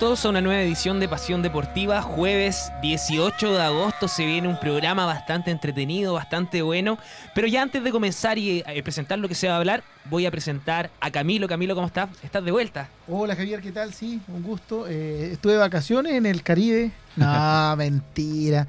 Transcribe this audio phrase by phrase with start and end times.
[0.00, 2.00] Todos a una nueva edición de Pasión Deportiva.
[2.00, 6.96] Jueves 18 de agosto se viene un programa bastante entretenido, bastante bueno.
[7.34, 10.24] Pero ya antes de comenzar y eh, presentar lo que se va a hablar, voy
[10.24, 11.46] a presentar a Camilo.
[11.46, 12.08] Camilo, ¿cómo estás?
[12.22, 12.88] ¿Estás de vuelta?
[13.08, 13.92] Hola Javier, ¿qué tal?
[13.92, 14.86] Sí, un gusto.
[14.88, 16.92] Eh, estuve de vacaciones en el Caribe.
[17.16, 18.66] No, mentira.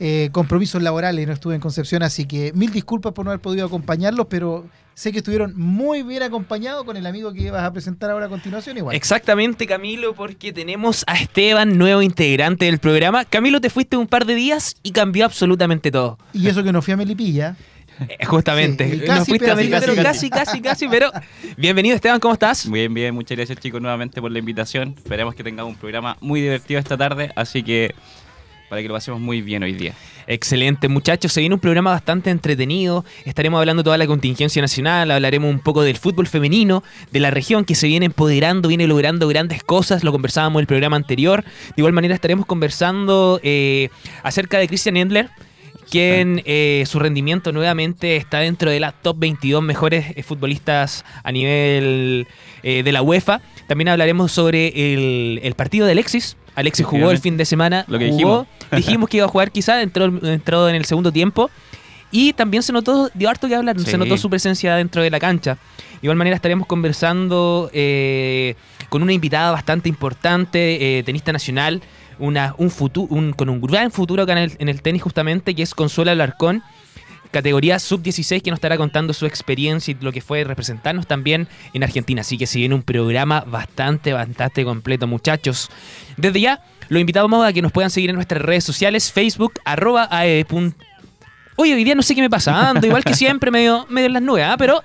[0.00, 3.66] Eh, compromisos laborales, no estuve en Concepción, así que mil disculpas por no haber podido
[3.66, 8.10] acompañarlos, pero sé que estuvieron muy bien acompañados con el amigo que vas a presentar
[8.10, 8.96] ahora a continuación igual.
[8.96, 13.24] Exactamente, Camilo, porque tenemos a Esteban, nuevo integrante del programa.
[13.24, 16.18] Camilo, te fuiste un par de días y cambió absolutamente todo.
[16.32, 17.56] Y eso que no fui a Melipilla.
[18.08, 20.28] Eh, justamente, Sí, no casi, fuiste a casi, Melipilla, pero casi.
[20.28, 21.12] casi, casi, casi, pero
[21.56, 22.68] bienvenido Esteban, ¿cómo estás?
[22.68, 24.96] Bien, bien, muchas gracias chicos nuevamente por la invitación.
[24.98, 27.94] Esperemos que tengamos un programa muy divertido esta tarde, así que
[28.68, 29.94] para que lo pasemos muy bien hoy día.
[30.26, 31.32] Excelente, muchachos.
[31.32, 33.04] Se viene un programa bastante entretenido.
[33.24, 37.30] Estaremos hablando de toda la contingencia nacional, hablaremos un poco del fútbol femenino, de la
[37.30, 40.04] región que se viene empoderando, viene logrando grandes cosas.
[40.04, 41.44] Lo conversábamos en el programa anterior.
[41.44, 43.90] De igual manera, estaremos conversando eh,
[44.22, 45.30] acerca de Christian Endler.
[45.90, 51.32] Quien eh, su rendimiento nuevamente está dentro de las top 22 mejores eh, futbolistas a
[51.32, 52.26] nivel
[52.62, 53.40] eh, de la UEFA.
[53.66, 56.36] También hablaremos sobre el, el partido de Alexis.
[56.54, 57.84] Alexis jugó el fin de semana.
[57.88, 61.50] Lo que jugó, dijimos que iba a jugar quizá, entró, entró en el segundo tiempo.
[62.10, 65.18] Y también se notó, dio harto que hablar, se notó su presencia dentro de la
[65.18, 65.54] cancha.
[65.54, 68.54] De igual manera estaremos conversando eh,
[68.88, 71.82] con una invitada bastante importante, eh, tenista nacional,
[72.18, 75.54] una, un futu- un- con un gran futuro acá en el, en el tenis justamente,
[75.54, 76.62] que es Consuelo Alarcón,
[77.30, 81.82] categoría sub-16, que nos estará contando su experiencia y lo que fue representarnos también en
[81.82, 82.20] Argentina.
[82.20, 85.68] Así que se viene un programa bastante, bastante completo, muchachos.
[86.16, 90.06] Desde ya, los invitamos a que nos puedan seguir en nuestras redes sociales, Facebook, arroba
[90.10, 90.46] AE.
[91.56, 94.12] Oye, hoy día no sé qué me pasa, ando igual que siempre, medio, medio en
[94.12, 94.56] las nubes, ¿ah?
[94.58, 94.80] pero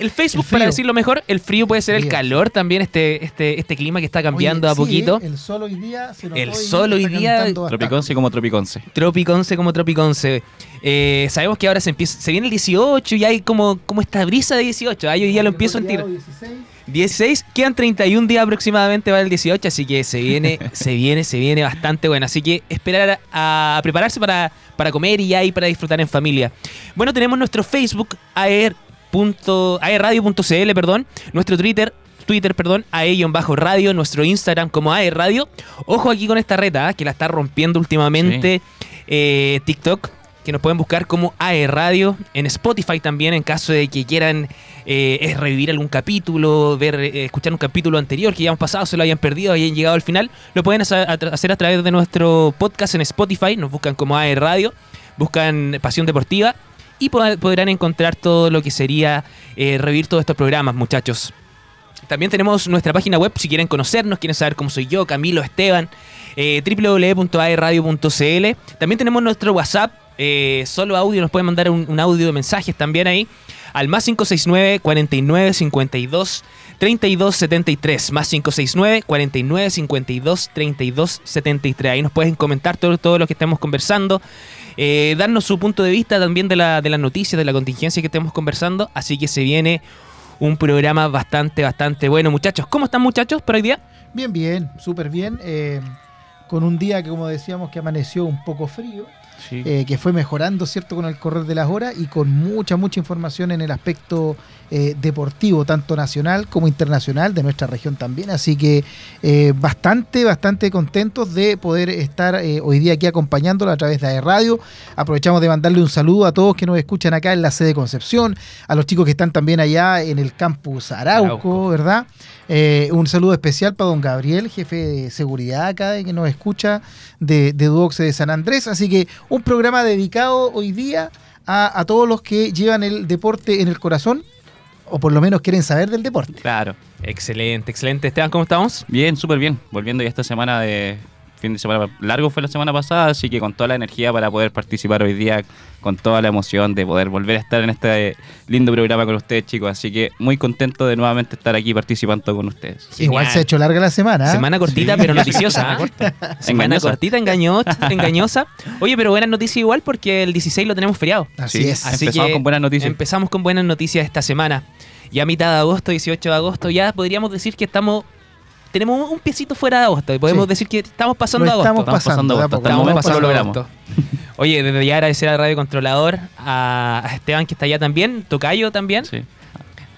[0.00, 3.58] el Facebook, El para decirlo mejor, el frío puede ser el calor también, este, este,
[3.58, 5.20] este clima que está cambiando Oye, a sí, poquito.
[5.20, 5.26] ¿eh?
[5.26, 7.52] El sol hoy día se notó El y sol hoy día-.
[7.52, 8.82] Tropiconce como Tropiconce.
[8.92, 10.42] Tropiconce como Tropiconce.
[10.82, 14.24] Eh, sabemos que ahora se empieza, se viene el 18 y hay como, como esta
[14.24, 15.10] brisa de 18.
[15.10, 16.04] Ah, yo ya lo empiezo a sentir.
[16.04, 16.52] 16.
[16.86, 21.38] 16, quedan 31 días aproximadamente para el 18, así que se viene, se viene, se
[21.38, 22.26] viene bastante bueno.
[22.26, 26.52] Así que esperar a, a prepararse para, para comer y y para disfrutar en familia.
[26.94, 28.76] Bueno, tenemos nuestro Facebook, aer
[29.80, 31.92] aerradio.cl, perdón, nuestro Twitter.
[32.26, 35.48] Twitter, perdón, AE-radio, nuestro Instagram como AE Radio.
[35.86, 36.92] Ojo aquí con esta reta, ¿ah?
[36.92, 38.60] que la está rompiendo últimamente
[39.06, 40.10] eh, TikTok,
[40.44, 44.48] que nos pueden buscar como AE Radio, en Spotify también, en caso de que quieran
[44.84, 48.86] eh, es revivir algún capítulo, ver, eh, escuchar un capítulo anterior que ya hemos pasado,
[48.86, 52.54] se lo hayan perdido, hayan llegado al final, lo pueden hacer a, través de nuestro
[52.58, 54.74] podcast en Spotify, nos buscan como AE Radio,
[55.16, 56.56] buscan Pasión Deportiva
[56.98, 59.24] y pod- podrán encontrar todo lo que sería
[59.56, 61.32] eh, revivir todos estos programas, muchachos.
[62.08, 65.88] También tenemos nuestra página web si quieren conocernos, quieren saber cómo soy yo, Camilo, Esteban,
[66.36, 66.62] eh.
[68.78, 73.06] También tenemos nuestro WhatsApp, eh, solo audio, nos pueden mandar un audio de mensajes también
[73.06, 73.26] ahí,
[73.76, 76.44] al más 569 49 52
[76.78, 78.12] 32 73.
[78.12, 81.92] Más 569 49 52 32 73.
[81.92, 84.22] Ahí nos pueden comentar todo, todo lo que estemos conversando.
[84.78, 88.00] eh, darnos su punto de vista también de la, de las noticias, de la contingencia
[88.00, 88.90] que estemos conversando.
[88.94, 89.82] Así que se viene
[90.40, 92.66] un programa bastante, bastante bueno, muchachos.
[92.66, 93.78] ¿Cómo están, muchachos, por hoy día?
[94.14, 95.38] Bien, bien, súper bien.
[95.42, 95.82] eh,
[96.48, 99.04] con un día que, como decíamos, que amaneció un poco frío,
[99.50, 103.00] Eh, que fue mejorando, ¿cierto?, con el correr de las horas y con mucha, mucha
[103.00, 104.36] información en el aspecto
[104.70, 108.30] eh, deportivo, tanto nacional como internacional, de nuestra región también.
[108.30, 108.84] Así que
[109.22, 114.08] eh, bastante, bastante contentos de poder estar eh, hoy día aquí acompañándolo a través de
[114.08, 114.58] AE Radio.
[114.96, 118.36] Aprovechamos de mandarle un saludo a todos que nos escuchan acá en la sede Concepción,
[118.66, 121.68] a los chicos que están también allá en el campus Arauco, Arauco.
[121.68, 122.06] ¿verdad?
[122.48, 126.82] Eh, un saludo especial para don Gabriel, jefe de seguridad acá, de que nos escucha
[127.18, 128.66] de, de Duoxe de San Andrés.
[128.66, 131.10] Así que un programa dedicado hoy día
[131.46, 134.22] a, a todos los que llevan el deporte en el corazón,
[134.90, 136.34] o por lo menos quieren saber del deporte.
[136.34, 136.74] Claro.
[137.02, 138.08] Excelente, excelente.
[138.08, 138.84] Esteban, ¿cómo estamos?
[138.88, 139.58] Bien, súper bien.
[139.70, 140.98] Volviendo ya esta semana de
[141.38, 144.30] fin de semana largo fue la semana pasada, así que con toda la energía para
[144.30, 145.44] poder participar hoy día,
[145.80, 148.16] con toda la emoción de poder volver a estar en este
[148.48, 149.70] lindo programa con ustedes, chicos.
[149.70, 152.88] Así que muy contento de nuevamente estar aquí participando con ustedes.
[152.98, 154.28] Igual se ha hecho larga la semana.
[154.28, 154.32] ¿eh?
[154.32, 155.00] Semana cortita, Sí.
[155.00, 155.72] pero noticiosa.
[155.78, 156.36] ¿ah?
[156.40, 156.88] Semana Engañosa.
[156.88, 158.46] cortita, engaño- engañosa.
[158.80, 161.28] Oye, pero buena noticia igual porque el 16 lo tenemos feriado.
[161.38, 161.68] Así Sí.
[161.68, 161.84] es.
[161.86, 162.90] Así Empezamos que con buenas noticias.
[162.90, 164.64] Empezamos con buenas noticias esta semana.
[165.12, 168.04] Ya a mitad de agosto, 18 de agosto, ya podríamos decir que estamos.
[168.78, 170.48] Tenemos un piecito fuera de agosto y podemos Sí.
[170.48, 171.68] decir que estamos pasando Lo agosto.
[171.68, 172.66] estamos Estamos pasando, pasando de a agosto, poco.
[172.68, 173.56] hasta el momento pasando lo logramos.
[173.56, 173.72] agosto.
[174.38, 178.70] Oye, desde ya agradecer al Radio Controlador, a, a Esteban que está allá también, Tocayo
[178.70, 179.04] también.
[179.06, 179.22] Sí.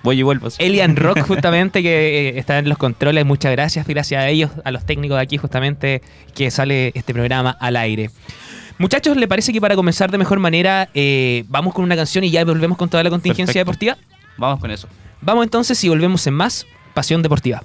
[0.04, 0.48] voy y vuelvo.
[0.50, 0.62] sí.
[0.62, 3.26] Elian Rock, justamente, que eh, está en los controles.
[3.26, 3.86] Muchas gracias.
[3.86, 6.02] Gracias a ellos, a los técnicos de aquí, justamente,
[6.34, 8.10] que sale este programa al aire.
[8.78, 12.30] Muchachos, ¿le parece que para comenzar de mejor manera eh, vamos con una canción y
[12.30, 13.86] ya volvemos con toda la contingencia Perfecto.
[13.96, 14.16] deportiva?
[14.36, 14.86] Vamos con eso.
[15.20, 16.64] Vamos entonces y volvemos en más
[16.94, 17.64] Pasión Deportiva.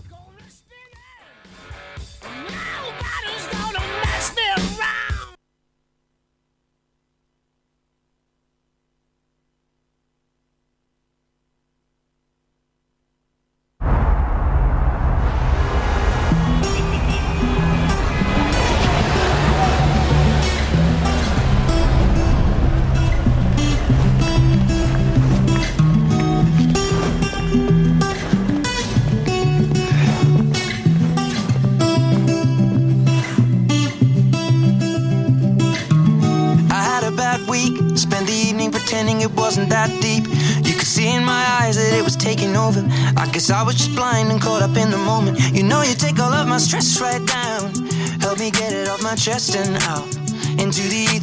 [43.53, 45.39] I was just blind and caught up in the moment.
[45.53, 47.71] You know, you take all of my stress right down.
[48.19, 50.09] Help me get it off my chest and out.
[50.57, 51.22] Into the ether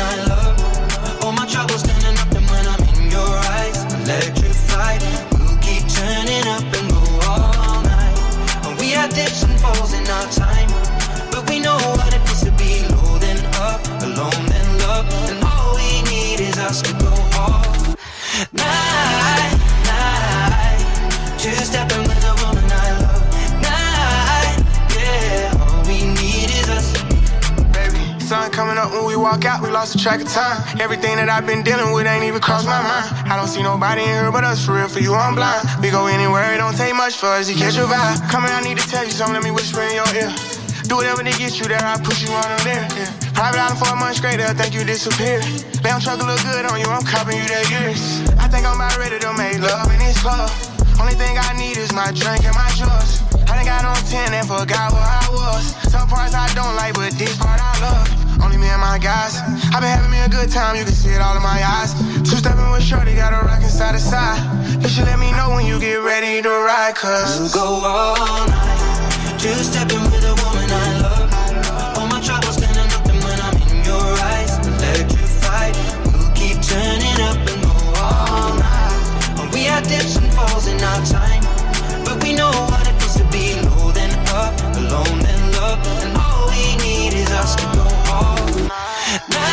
[4.11, 5.01] electrified.
[5.31, 8.17] We'll keep turning up and go all night.
[8.65, 10.69] And we had dips and falls in our time,
[11.31, 15.43] but we know what it feels to be low then up, alone then love, and
[15.43, 17.63] all we need is us to go all
[18.51, 19.53] night,
[19.87, 21.39] night.
[21.39, 22.10] Two stepping with
[28.51, 30.59] Coming up when we walk out, we lost the track of time.
[30.79, 33.07] Everything that I've been dealing with ain't even crossed my mind.
[33.31, 35.63] I don't see nobody in here but us, for real, for you, I'm blind.
[35.79, 38.19] We go anywhere, it don't take much for us to catch your vibe.
[38.27, 40.35] Come I need to tell you something, let me whisper in your ear.
[40.91, 42.85] Do whatever to get you there, I push you on them there.
[42.91, 43.07] Yeah.
[43.31, 45.47] Private island for a month straight, they'll think you disappeared.
[45.87, 48.19] Lamb truck look good on you, I'm copping you that years.
[48.35, 50.51] I think I'm about ready to make love in this club.
[50.99, 53.23] Only thing I need is my drink and my drugs.
[53.47, 55.71] I done got on 10 and forgot where I was.
[55.87, 58.20] Some parts I don't like, but this part I love.
[58.43, 59.37] Only me and my guys.
[59.73, 61.93] i been having me a good time, you can see it all in my eyes.
[62.27, 64.41] Two stepping with Shorty, got a rockin' side to side.
[64.81, 67.53] You should let me know when you get ready to ride, cause.
[67.53, 69.37] We'll go all night.
[69.37, 71.97] Two stepping with a woman I love.
[71.97, 75.73] All my troubles standing up, and when I'm in your eyes, electrified.
[76.09, 79.53] We'll keep turning up and go all night.
[79.53, 81.43] We had dips and falls in our time,
[82.05, 83.60] but we know what it feels to be
[89.11, 89.50] 난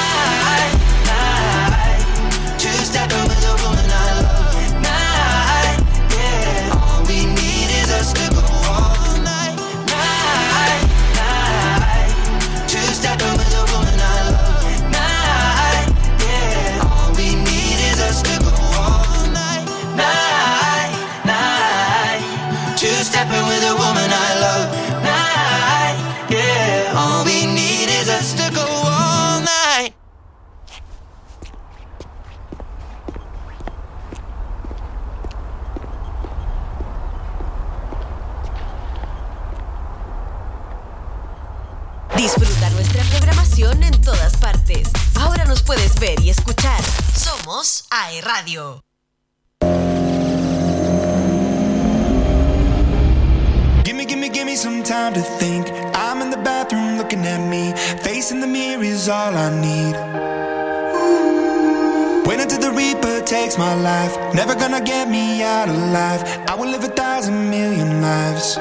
[45.69, 46.81] puedes ver y escuchar.
[47.15, 48.83] Somos AE Radio.
[53.85, 55.69] Gimme, gimme, gimme some time to think.
[55.95, 57.75] I'm in the bathroom looking at me.
[58.03, 59.95] Facing the mirror is all I need.
[62.27, 64.17] Wait until the Reaper takes my life.
[64.33, 66.23] Never gonna get me out alive.
[66.49, 68.57] I will live a thousand million lives.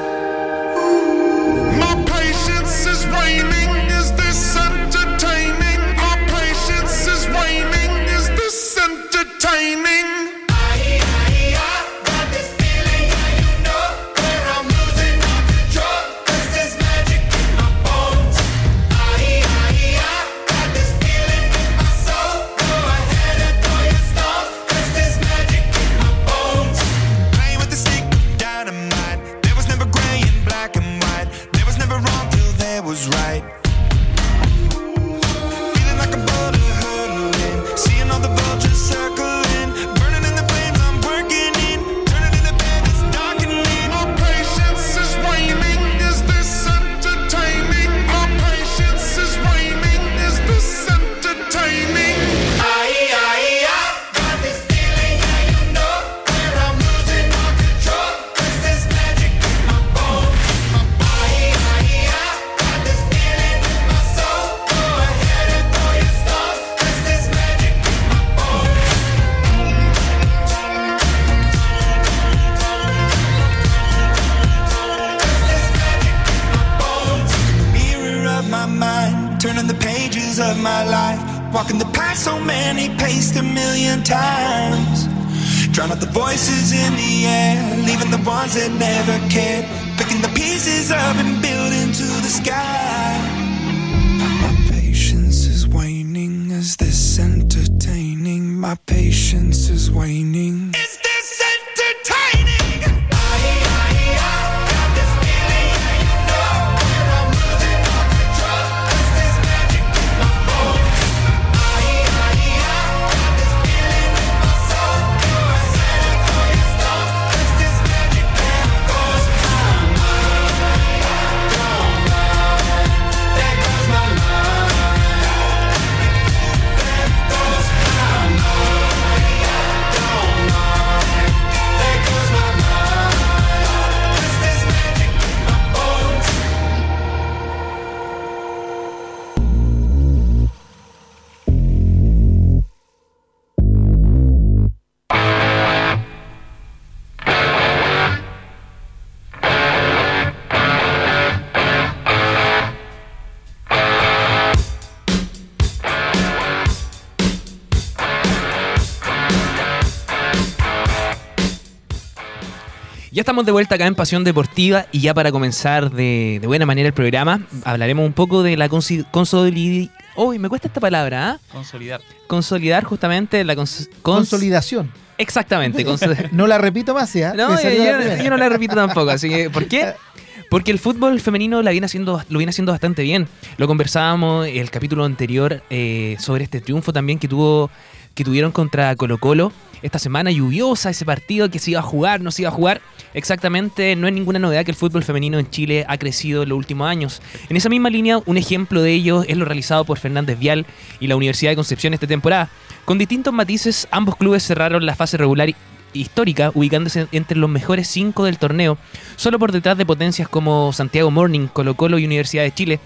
[163.38, 166.88] Estamos de vuelta acá en Pasión Deportiva y ya para comenzar de, de buena manera
[166.88, 169.90] el programa, hablaremos un poco de la consolidar.
[170.16, 171.38] Uy, me cuesta esta palabra, ¿ah?
[171.52, 172.00] Consolidar.
[172.26, 174.90] Consolidar justamente la cons- cons- Consolidación.
[175.18, 175.86] Exactamente.
[175.86, 177.32] cons- No la repito más, ¿ya?
[177.34, 178.22] No, yo, yo- primera.
[178.24, 179.10] yo no la repito tampoco.
[179.10, 179.92] Así que, ¿por qué?
[180.50, 183.28] Porque el fútbol femenino la viene haciendo, lo viene haciendo bastante bien.
[183.56, 187.70] Lo conversábamos el capítulo anterior eh, sobre este triunfo también que tuvo
[188.14, 189.52] que tuvieron contra Colo Colo.
[189.82, 192.80] Esta semana lluviosa, ese partido que se iba a jugar, no se iba a jugar.
[193.14, 196.58] Exactamente, no es ninguna novedad que el fútbol femenino en Chile ha crecido en los
[196.58, 197.22] últimos años.
[197.48, 200.66] En esa misma línea, un ejemplo de ello es lo realizado por Fernández Vial
[201.00, 202.50] y la Universidad de Concepción esta temporada.
[202.84, 205.54] Con distintos matices, ambos clubes cerraron la fase regular
[205.92, 208.78] histórica, ubicándose entre los mejores cinco del torneo,
[209.16, 212.80] solo por detrás de potencias como Santiago Morning, Colo Colo y Universidad de Chile.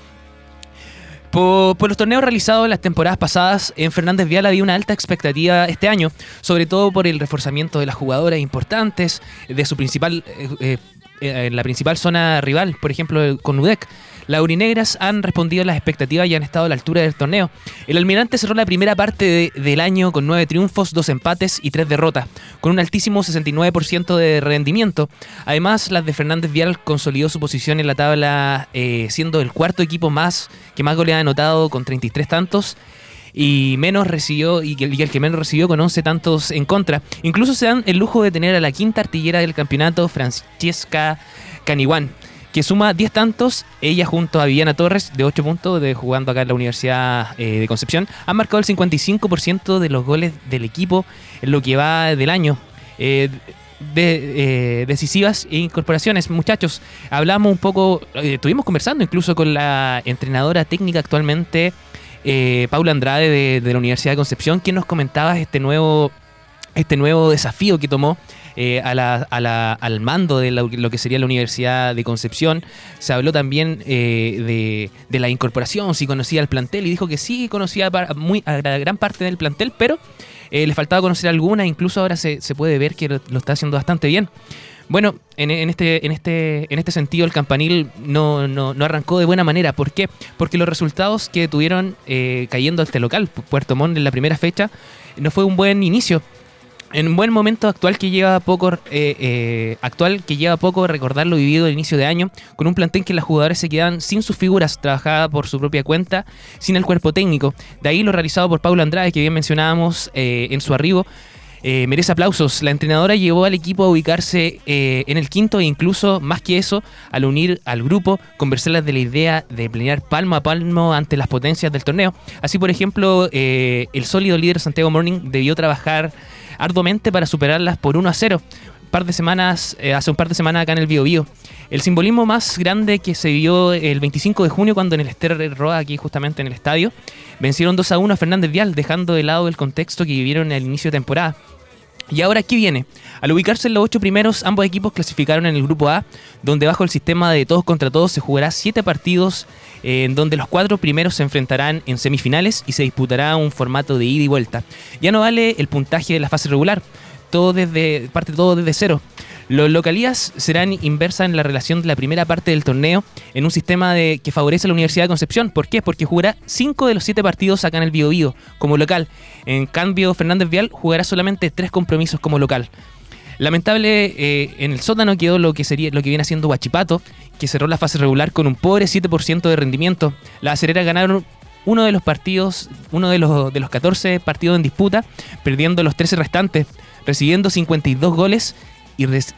[1.33, 4.93] Por, por los torneos realizados en las temporadas pasadas, en Fernández Vial había una alta
[4.93, 6.12] expectativa este año,
[6.43, 10.23] sobre todo por el reforzamiento de las jugadoras importantes, de su principal,
[10.61, 10.77] eh,
[11.23, 13.89] eh, en la principal zona rival, por ejemplo con UDEC.
[14.26, 17.50] Las Aurinegras han respondido a las expectativas y han estado a la altura del torneo.
[17.87, 21.71] El Almirante cerró la primera parte de- del año con nueve triunfos, dos empates y
[21.71, 22.26] tres derrotas,
[22.61, 25.09] con un altísimo 69% de rendimiento.
[25.45, 29.83] Además, las de Fernández Vial consolidó su posición en la tabla, eh, siendo el cuarto
[29.83, 32.76] equipo más que más goles ha anotado con 33 tantos
[33.35, 37.02] y menos recibió y el que menos recibió con 11 tantos en contra.
[37.23, 41.19] Incluso se dan el lujo de tener a la quinta artillera del campeonato, Francesca
[41.64, 42.11] Caniguán,
[42.52, 46.42] que suma 10 tantos, ella junto a Viviana Torres de 8 puntos de jugando acá
[46.42, 51.04] en la Universidad eh, de Concepción, han marcado el 55% de los goles del equipo
[51.40, 52.59] en lo que va del año.
[52.99, 53.30] Eh,
[53.94, 56.80] de, eh, decisivas incorporaciones, muchachos.
[57.11, 61.73] Hablamos un poco, eh, estuvimos conversando incluso con la entrenadora técnica actualmente,
[62.71, 66.12] Paula Andrade de, de la Universidad de Concepción, quien nos comentaba este nuevo,
[66.76, 68.16] este nuevo desafío que tomó
[68.56, 72.04] eh, a la- a la- al mando de lo, lo que sería la Universidad de
[72.04, 72.64] Concepción.
[72.99, 77.16] Se habló también eh, de, de la incorporación, si conocía el plantel, y dijo que
[77.16, 79.99] sí conocía muy, a la gran parte del plantel, pero
[80.50, 83.76] eh, le faltaba conocer alguna, incluso ahora se, se puede ver que lo, está haciendo
[83.76, 84.28] bastante bien.
[84.88, 89.19] Bueno, en, en este, en, este, en este sentido el campanil no, no, no arrancó
[89.19, 89.73] de buena manera.
[89.73, 90.10] ¿Por qué?
[90.36, 91.97] Porque los resultados que tuvieron
[92.50, 94.71] cayendo este local, Pu- Puerto Montt, en la primera fecha,
[95.17, 96.21] no fue un buen inicio.
[96.93, 101.26] En un buen momento actual que lleva poco, eh, eh, actual que lleva poco recordar
[101.26, 104.23] lo vivido al inicio de año, con un plantel que las jugadoras se quedan sin
[104.23, 106.26] sus figuras, trabajadas por su propia cuenta,
[106.59, 107.55] sin el cuerpo técnico.
[107.81, 111.07] De ahí lo realizado por Paula Andrade, que bien mencionábamos eh, en su arribo,
[111.63, 112.63] eh, merece aplausos.
[112.63, 116.83] La entrenadora llevó al equipo a ubicarse en el quinto e incluso más que eso,
[117.11, 121.28] al unir al grupo, conversarles de la idea de planear palmo a palmo ante las
[121.28, 122.13] potencias del torneo.
[122.43, 126.13] Así, por ejemplo, el sólido líder Santiago Morning debió trabajar
[126.63, 128.41] arduamente para superarlas por 1 a 0.
[128.83, 131.27] Un par de semanas, eh, hace un par de semanas acá en el Bio Bio.
[131.71, 135.57] El simbolismo más grande que se vio el 25 de junio cuando en el Ester
[135.57, 136.93] Roa, aquí justamente en el estadio,
[137.41, 140.63] vencieron 2 a 1 a Fernández Vial, dejando de lado el contexto que vivieron al
[140.63, 141.35] inicio de temporada.
[142.13, 142.85] Y ahora, ¿qué viene?
[143.23, 146.05] Al ubicarse en los ocho primeros, ambos equipos clasificaron en el grupo A,
[146.43, 149.47] donde bajo el sistema de todos contra todos se jugará siete partidos,
[149.83, 153.97] eh, en donde los cuatro primeros se enfrentarán en semifinales y se disputará un formato
[153.97, 154.63] de ida y vuelta.
[155.01, 156.83] Ya no vale el puntaje de la fase regular.
[157.32, 159.00] Todo desde, parte todo desde cero.
[159.49, 163.02] Los localías serán inversas en la relación de la primera parte del torneo
[163.34, 165.50] en un sistema de, que favorece a la Universidad de Concepción.
[165.50, 165.82] ¿Por qué?
[165.82, 169.08] Porque jugará 5 de los 7 partidos acá en el Bio Bio como local.
[169.45, 172.71] En cambio, Fernández Vial jugará solamente 3 compromisos como local.
[173.38, 177.02] Lamentable, eh, en el sótano quedó lo que sería lo que viene haciendo Huachipato,
[177.40, 180.14] que cerró la fase regular con un pobre 7% de rendimiento.
[180.40, 181.25] Las acereras ganaron
[181.64, 185.04] uno de los partidos, uno de los, de los 14 partidos en disputa,
[185.42, 186.66] perdiendo los 13 restantes,
[187.06, 188.54] recibiendo 52 goles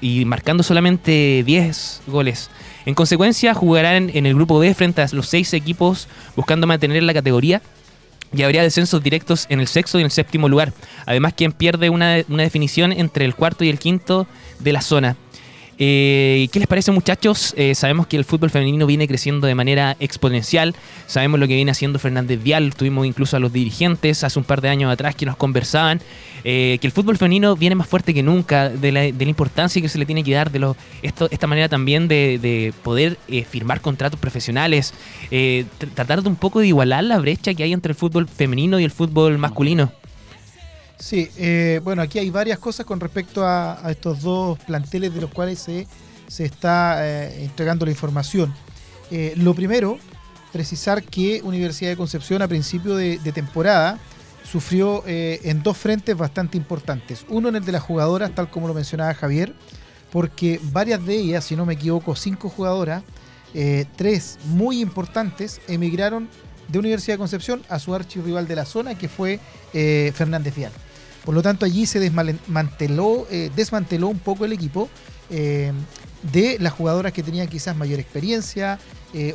[0.01, 2.51] y, marcando solamente 10 goles.
[2.87, 7.15] En consecuencia, jugarán en el grupo B frente a los seis equipos buscando mantener la
[7.15, 7.63] categoría
[8.33, 10.73] y habría descensos directos en el sexto y en el séptimo lugar.
[11.07, 14.27] Además, quien pierde una definición entre el cuarto y el quinto
[14.59, 15.17] de la zona.
[15.79, 17.53] Eh, ¿Qué les parece muchachos?
[17.57, 20.75] Eh, sabemos que el fútbol femenino viene creciendo de manera exponencial.
[21.07, 22.75] Sabemos lo que viene haciendo Fernández Vial.
[22.75, 26.01] Tuvimos incluso a los dirigentes hace un par de años atrás que nos conversaban.
[26.45, 28.69] eh, que el fútbol femenino viene más fuerte que nunca.
[28.69, 30.51] De la, de la importancia que se le tiene que dar.
[30.53, 34.95] De esto, esta manera también de, de poder eh, firmar contratos profesionales.
[35.31, 38.79] tr- tratar de un poco de igualar la brecha que hay entre el fútbol femenino
[38.79, 39.91] y el fútbol masculino.
[40.99, 45.31] Sí, eh, bueno, aquí hay varias cosas con respecto a, estos dos planteles de los
[45.31, 45.87] cuales se,
[46.29, 48.55] se está eh, entregando la información.
[49.11, 49.99] Eh, lo primero,
[50.53, 53.99] precisar que Universidad de Concepción a principio de, de temporada
[54.51, 57.25] sufrió en dos frentes bastante importantes.
[57.29, 59.55] Uno en el de las jugadoras, tal como lo mencionaba Javier,
[60.13, 63.03] porque varias de ellas, si no me equivoco, cinco jugadoras,
[63.97, 66.29] tres muy importantes, emigraron
[66.69, 69.41] de Universidad de Concepción a su archirrival de la zona, que fue
[69.73, 70.73] eh, Fernández Vial.
[71.25, 74.89] Por lo tanto, allí se desmanteló, eh, desmanteló un poco el equipo
[75.31, 75.73] eh,
[76.33, 78.79] de las jugadoras que tenían quizás mayor experiencia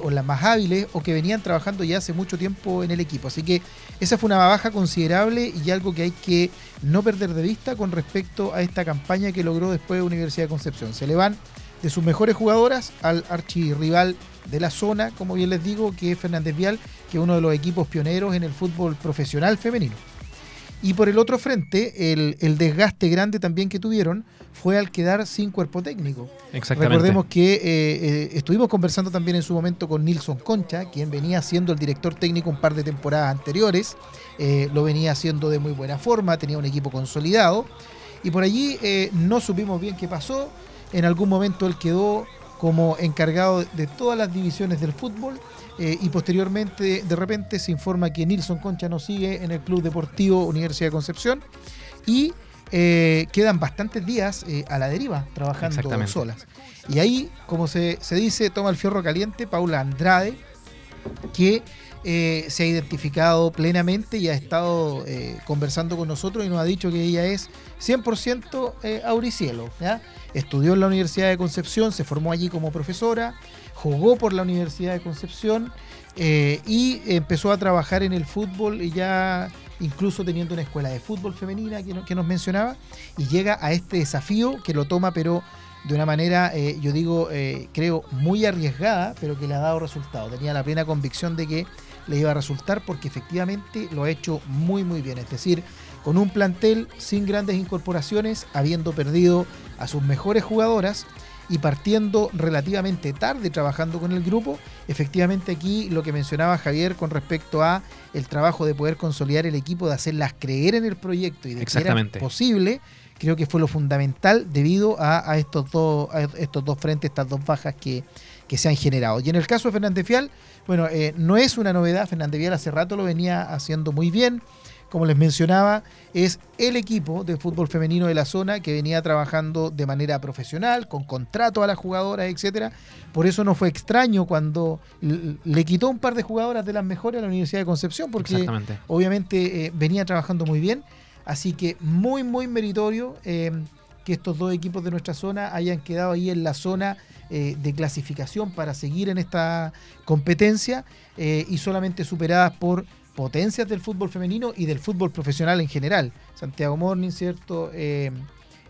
[0.01, 3.29] o las más hábiles o que venían trabajando ya hace mucho tiempo en el equipo.
[3.29, 3.61] Así que
[4.01, 6.49] esa fue una baja considerable y algo que hay que
[6.81, 10.93] no perder de vista con respecto a esta campaña que logró después Universidad de Concepción.
[10.93, 11.37] Se le van
[11.81, 14.17] de sus mejores jugadoras al archirrival
[14.51, 17.41] de la zona, como bien les digo, que es Fernández Vial, que es uno de
[17.41, 19.95] los equipos pioneros en el fútbol profesional femenino.
[20.81, 25.25] Y por el otro frente, el, el desgaste grande también que tuvieron fue al quedar
[25.25, 26.29] sin cuerpo técnico.
[26.51, 31.41] Recordemos que eh, eh, estuvimos conversando también en su momento con Nilson Concha, quien venía
[31.41, 33.95] siendo el director técnico un par de temporadas anteriores.
[34.37, 37.65] Eh, lo venía haciendo de muy buena forma, tenía un equipo consolidado.
[38.21, 38.77] Y por allí
[39.13, 40.49] no supimos bien qué pasó.
[40.91, 42.25] En algún momento él quedó
[42.57, 45.39] como encargado de todas las divisiones del fútbol
[45.79, 49.81] eh, y posteriormente de repente se informa que Nilson Concha no sigue en el Club
[49.81, 51.41] Deportivo Universidad de Concepción
[52.05, 52.33] y
[52.71, 56.47] eh, quedan bastantes días eh, a la deriva trabajando solas.
[56.87, 60.37] Y ahí, como se, se dice, toma el fierro caliente Paula Andrade,
[61.33, 61.63] que
[62.03, 65.03] se ha identificado plenamente y ha estado
[65.45, 69.69] conversando con nosotros y nos ha dicho que ella es 100% eh, Auricielo.
[69.79, 70.01] ¿ya?
[70.33, 73.35] Estudió en la Universidad de Concepción, se formó allí como profesora,
[73.81, 75.71] jugó por la Universidad de Concepción
[76.17, 80.99] eh, y empezó a trabajar en el fútbol y ya incluso teniendo una escuela de
[80.99, 82.75] fútbol femenina que, no- que nos mencionaba
[83.17, 85.41] y llega a este desafío que lo toma pero
[85.85, 89.79] de una manera, eh, yo digo, eh, creo muy arriesgada, pero que le ha dado
[89.79, 90.27] resultado.
[90.29, 91.65] Tenía la plena convicción de que
[92.07, 95.19] le iba a resultar porque efectivamente lo ha hecho muy muy bien.
[95.19, 95.63] Es decir,
[96.03, 99.45] con un plantel sin grandes incorporaciones, habiendo perdido
[99.77, 101.05] a sus mejores jugadoras
[101.49, 107.09] y partiendo relativamente tarde trabajando con el grupo, efectivamente aquí lo que mencionaba Javier con
[107.09, 107.81] respecto a
[108.13, 111.65] el trabajo de poder consolidar el equipo, de hacerlas creer en el proyecto y de
[111.65, 112.81] que era posible,
[113.17, 117.27] creo que fue lo fundamental debido a, a estos, dos, a estos dos frentes, estas
[117.27, 118.03] dos bajas que,
[118.47, 119.19] que se han generado.
[119.19, 120.31] Y en el caso de Fernández Vial,
[120.67, 124.41] bueno, eh, no es una novedad, Fernández Vial hace rato lo venía haciendo muy bien.
[124.89, 129.69] Como les mencionaba, es el equipo de fútbol femenino de la zona que venía trabajando
[129.69, 132.71] de manera profesional, con contrato a las jugadoras, etcétera.
[133.13, 137.19] Por eso no fue extraño cuando le quitó un par de jugadoras de las mejores
[137.19, 138.47] a la Universidad de Concepción, porque
[138.87, 140.83] obviamente eh, venía trabajando muy bien.
[141.25, 143.51] Así que muy, muy meritorio eh,
[144.03, 146.97] que estos dos equipos de nuestra zona hayan quedado ahí en la zona
[147.29, 149.71] eh, de clasificación para seguir en esta
[150.05, 150.85] competencia
[151.17, 152.85] y solamente superadas por
[153.19, 156.13] potencias del fútbol femenino y del fútbol profesional en general.
[156.35, 157.69] Santiago Morning, ¿cierto?
[157.73, 158.11] Eh,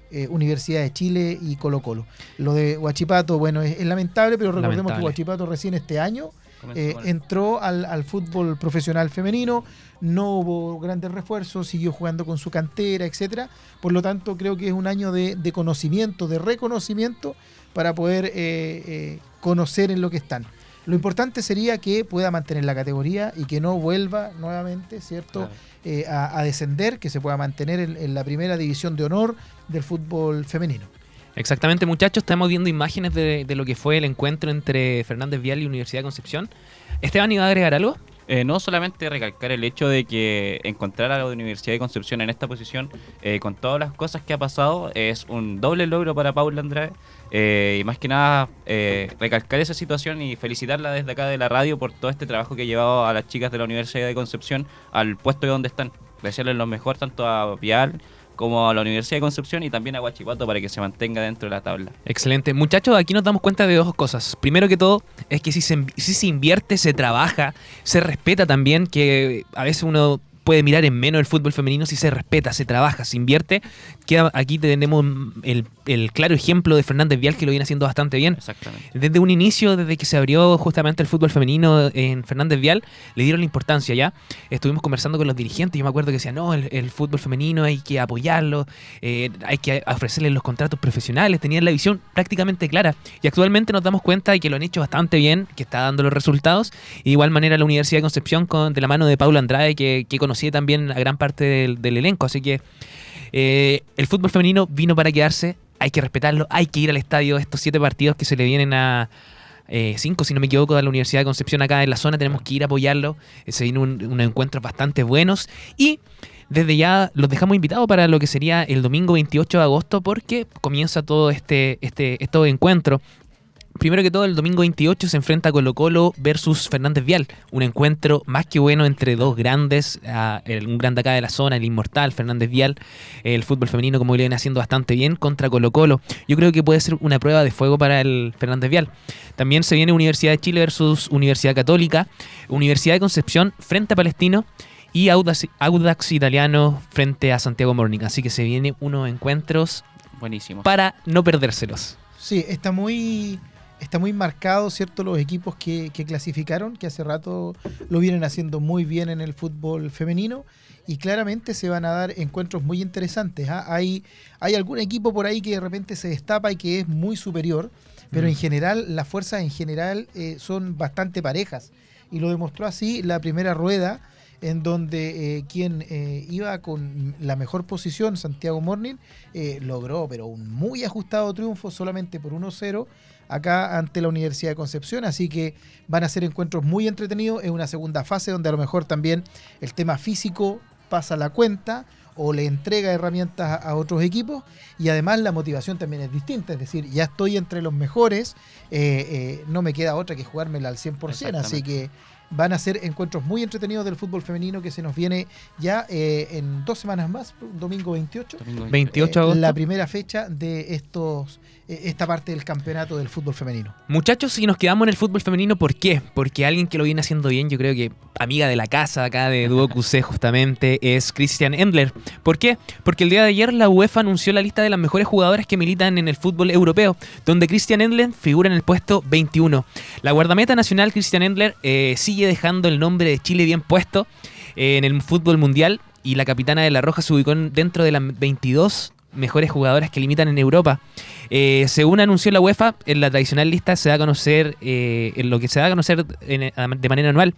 [0.09, 2.07] eh, Universidad de Chile y Colo Colo.
[2.39, 5.01] Lo de Huachipato, bueno, es, es lamentable, pero recordemos Lamentable.
[5.01, 6.31] que Huachipato recién este año
[6.73, 9.63] eh, entró al, al fútbol profesional femenino,
[10.01, 13.51] no hubo grandes refuerzos, siguió jugando con su cantera, etcétera.
[13.83, 17.35] Por lo tanto, creo que es un año de, de conocimiento, de reconocimiento
[17.75, 20.47] para poder eh, conocer en lo que están.
[20.89, 25.41] Lo importante sería que pueda mantener la categoría y que no vuelva nuevamente, ¿cierto?
[25.41, 25.53] Claro.
[25.85, 29.35] Eh, a, a descender, que se pueda mantener en, en la primera división de honor
[29.67, 30.87] del fútbol femenino.
[31.35, 35.59] Exactamente, muchachos, estamos viendo imágenes de, de lo que fue el encuentro entre Fernández Vial
[35.59, 36.49] y Universidad de Concepción.
[37.01, 37.95] Esteban, ¿iba a agregar algo?
[38.31, 42.29] Eh, no solamente recalcar el hecho de que encontrar a la Universidad de Concepción en
[42.29, 42.91] esta posición,
[43.23, 46.91] eh, con todas las cosas que ha pasado, es un doble logro para Paula Andrade.
[47.31, 48.47] Eh, y más que nada,
[49.19, 52.61] recalcar esa situación y felicitarla desde acá de la radio por todo este trabajo que
[52.61, 55.91] ha llevado a las chicas de la Universidad de Concepción al puesto de donde están.
[56.21, 57.99] Desearles lo mejor tanto a Vial
[58.39, 61.49] como a la Universidad de Concepción y también a Huachipato para que se mantenga dentro
[61.49, 61.91] de la tabla.
[62.05, 62.53] Excelente.
[62.53, 64.37] Muchachos, aquí nos damos cuenta de dos cosas.
[64.39, 68.87] Primero que todo, es que si se, si se invierte, se trabaja, se respeta también,
[68.87, 72.63] que a veces uno puede mirar en menos el fútbol femenino si se respeta, se
[72.63, 73.61] trabaja, se invierte.
[74.05, 75.05] Queda, aquí tenemos
[75.43, 78.35] el, el claro ejemplo de Fernández Vial que lo viene haciendo bastante bien.
[78.37, 78.89] Exactamente.
[78.93, 82.83] Desde un inicio, desde que se abrió justamente el fútbol femenino en Fernández Vial,
[83.15, 84.13] le dieron la importancia ya.
[84.49, 87.63] Estuvimos conversando con los dirigentes, yo me acuerdo que decían, no, el, el fútbol femenino
[87.63, 88.65] hay que apoyarlo,
[89.01, 92.95] eh, hay que ofrecerles los contratos profesionales, tenían la visión prácticamente clara.
[93.21, 96.03] Y actualmente nos damos cuenta de que lo han hecho bastante bien, que está dando
[96.03, 96.71] los resultados.
[96.99, 99.75] Y de igual manera la Universidad de Concepción, con, de la mano de Paula Andrade,
[99.75, 102.25] que, que conocí también a gran parte del, del elenco.
[102.25, 102.61] Así que
[103.31, 107.37] eh, el fútbol femenino vino para quedarse, hay que respetarlo, hay que ir al estadio.
[107.37, 109.09] Estos siete partidos que se le vienen a
[109.67, 112.17] eh, cinco, si no me equivoco, de la Universidad de Concepción acá en la zona,
[112.17, 113.17] tenemos que ir a apoyarlo.
[113.45, 115.99] Eh, se vienen un- unos encuentros bastante buenos y
[116.49, 120.47] desde ya los dejamos invitados para lo que sería el domingo 28 de agosto porque
[120.61, 123.01] comienza todo este, este, estos encuentros.
[123.79, 127.27] Primero que todo, el domingo 28 se enfrenta Colo Colo versus Fernández Vial.
[127.51, 131.29] Un encuentro más que bueno entre dos grandes, ah, el- un grande acá de la
[131.29, 132.75] zona, el inmortal Fernández Vial,
[133.23, 136.01] el fútbol femenino como lo viene haciendo bastante bien contra Colo Colo.
[136.27, 138.89] Yo creo que puede ser una prueba de fuego para el Fernández Vial.
[139.37, 142.07] También se viene Universidad de Chile versus Universidad Católica,
[142.49, 144.43] Universidad de Concepción frente a Palestino
[144.91, 147.99] y Audax, Audax Italiano frente a Santiago Morning.
[148.03, 149.85] Así que se vienen unos encuentros
[150.19, 150.63] Buenísimo.
[150.63, 151.95] para no perdérselos.
[152.17, 153.39] Sí, está muy,
[153.79, 155.03] está muy marcado, ¿cierto?
[155.03, 157.55] Los equipos que, que clasificaron, que hace rato
[157.89, 160.45] lo vienen haciendo muy bien en el fútbol femenino.
[160.87, 163.47] Y claramente se van a dar encuentros muy interesantes.
[163.49, 163.63] ¿ah?
[163.67, 164.03] Hay,
[164.39, 167.69] hay algún equipo por ahí que de repente se destapa y que es muy superior,
[168.09, 171.71] pero en general las fuerzas en general eh, son bastante parejas.
[172.11, 174.01] Y lo demostró así la primera rueda,
[174.41, 178.95] en donde eh, quien eh, iba con la mejor posición, Santiago Morning,
[179.61, 182.87] logró, pero un muy ajustado triunfo solamente por 1-0
[183.29, 185.55] acá ante la Universidad de Concepción, así que
[185.87, 189.23] van a ser encuentros muy entretenidos, es una segunda fase donde a lo mejor también
[189.61, 194.43] el tema físico pasa la cuenta o le entrega herramientas a, otros equipos
[194.77, 198.35] y además la motivación también es distinta, es decir, ya estoy entre los mejores,
[198.71, 201.89] eh, eh, no me queda otra que jugármela al 100%, así que
[202.29, 206.27] van a ser encuentros muy entretenidos del fútbol femenino que se nos viene ya eh,
[206.31, 208.37] en dos semanas más, domingo 28.
[208.37, 209.39] Domingo 28 de eh, agosto.
[209.39, 211.39] la primera fecha de estos
[211.69, 213.73] esta parte del campeonato del fútbol femenino.
[213.87, 216.01] Muchachos, si nos quedamos en el fútbol femenino, ¿por qué?
[216.15, 219.29] Porque alguien que lo viene haciendo bien, yo creo que amiga de la casa acá
[219.29, 221.93] de Duo QC justamente, es Christian Endler.
[222.23, 222.57] ¿Por qué?
[222.83, 225.57] Porque el día de ayer la UEFA anunció la lista de las mejores jugadoras que
[225.57, 229.63] militan en el fútbol europeo, donde Christian Endler figura en el puesto 21.
[230.01, 234.07] La guardameta nacional Christian Endler eh, sigue dejando el nombre de Chile bien puesto
[234.55, 237.83] eh, en el fútbol mundial y la capitana de la Roja se ubicó en- dentro
[237.83, 240.79] de las 22 mejores jugadoras que limitan en Europa.
[241.29, 245.29] Eh, según anunció la UEFA, en la tradicional lista se da a conocer, eh, en
[245.29, 247.33] lo que se da a conocer en- de manera anual.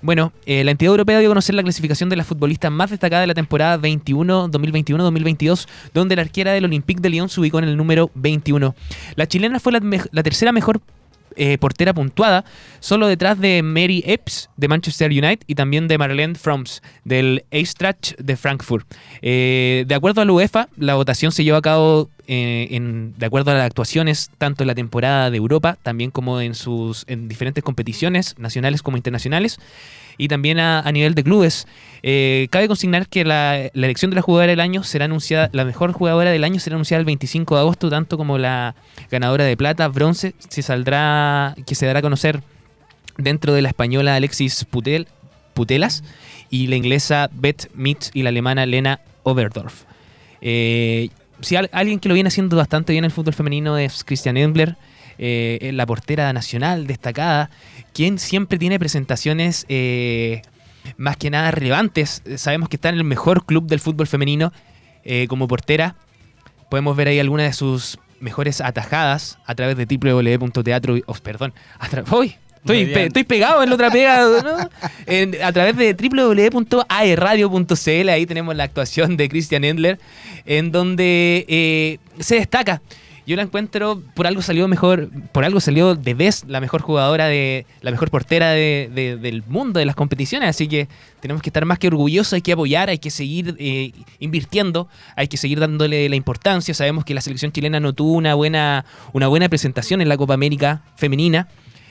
[0.00, 3.24] Bueno, eh, la entidad europea dio a conocer la clasificación de las futbolistas más destacadas
[3.24, 7.64] de la temporada 21, 2021-2022, donde la arquera del Olympique de Lyon se ubicó en
[7.64, 8.74] el número 21.
[9.16, 10.80] La chilena fue la tercera mejor
[11.38, 12.44] eh, portera puntuada,
[12.80, 18.18] solo detrás de Mary Epps de Manchester United y también de Marlene Froms del Eintracht
[18.18, 18.86] de Frankfurt.
[19.22, 23.26] Eh, de acuerdo a la UEFA, la votación se llevó a cabo eh, en, de
[23.26, 27.28] acuerdo a las actuaciones tanto en la temporada de Europa, también como en sus en
[27.28, 29.58] diferentes competiciones nacionales como internacionales
[30.18, 31.66] y también a, nivel de clubes.
[32.02, 35.64] Eh, cabe consignar que la, la elección de la jugadora del año será anunciada, la
[35.64, 38.74] mejor jugadora del año será anunciada el 25 de agosto, tanto como la
[39.10, 42.42] ganadora de plata, bronce, se saldrá, que se dará a conocer
[43.16, 45.06] dentro de la española Alexis Putel,
[45.54, 46.04] Putelas
[46.50, 49.84] y la inglesa Beth Mitz y la alemana Lena Oberdorf.
[50.40, 51.08] Eh,
[51.40, 54.36] si al- alguien que lo viene haciendo bastante bien en el fútbol femenino es Christian
[54.36, 54.76] Endler,
[55.18, 57.50] eh, la portera nacional destacada,
[57.92, 60.42] quien siempre tiene presentaciones eh,
[60.96, 62.22] más que nada relevantes.
[62.36, 64.52] Sabemos que está en el mejor club del fútbol femenino
[65.04, 65.96] eh, como portera.
[66.70, 70.96] Podemos ver ahí algunas de sus mejores atajadas a través de www.teatro...
[71.06, 71.52] oh, perdón.
[71.78, 72.36] a ¡Uy!
[72.58, 74.68] Estoy, pe- estoy pegado en la otra pega, ¿no?
[75.06, 79.98] En- a través de www.aerradio.cl, ahí tenemos la actuación de Christian Endler,
[80.44, 82.82] en donde eh, se destaca.
[83.28, 87.26] Yo la encuentro, por algo salió mejor, por algo salió de vez la mejor jugadora
[87.26, 90.88] de, la mejor portera de- de- del mundo, de las competiciones, así que
[91.20, 95.28] tenemos que estar más que orgullosos, hay que apoyar, hay que seguir eh, invirtiendo, hay
[95.28, 96.72] que seguir dándole la importancia.
[96.72, 100.32] Sabemos que la selección chilena no tuvo una buena, una buena presentación en la Copa
[100.32, 101.48] América femenina.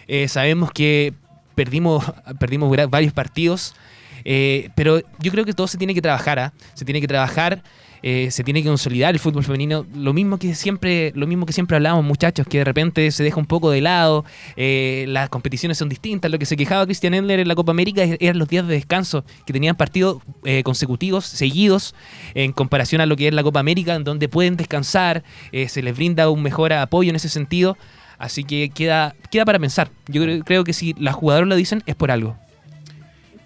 [0.07, 1.13] Eh, sabemos que
[1.53, 2.03] perdimos,
[2.39, 3.75] perdimos varios partidos,
[4.25, 6.53] eh, pero yo creo que todo se tiene que trabajar, ¿ah?
[6.73, 7.63] se tiene que trabajar,
[8.03, 9.85] eh, se tiene que consolidar el fútbol femenino.
[9.95, 13.39] Lo mismo que siempre, lo mismo que siempre hablamos, muchachos, que de repente se deja
[13.39, 14.23] un poco de lado,
[14.55, 16.29] eh, las competiciones son distintas.
[16.29, 18.75] Lo que se quejaba Christian Endler en la Copa América es- eran los días de
[18.75, 20.21] descanso, que tenían partidos
[20.63, 21.95] consecutivos, seguidos,
[22.35, 25.23] en comparación a lo que es la Copa América, en donde pueden descansar,
[25.67, 27.77] se les brinda un mejor apoyo en ese sentido.
[28.19, 29.89] Así que queda, queda para pensar.
[30.07, 32.35] Yo creo, creo que si las jugadoras lo dicen es por algo.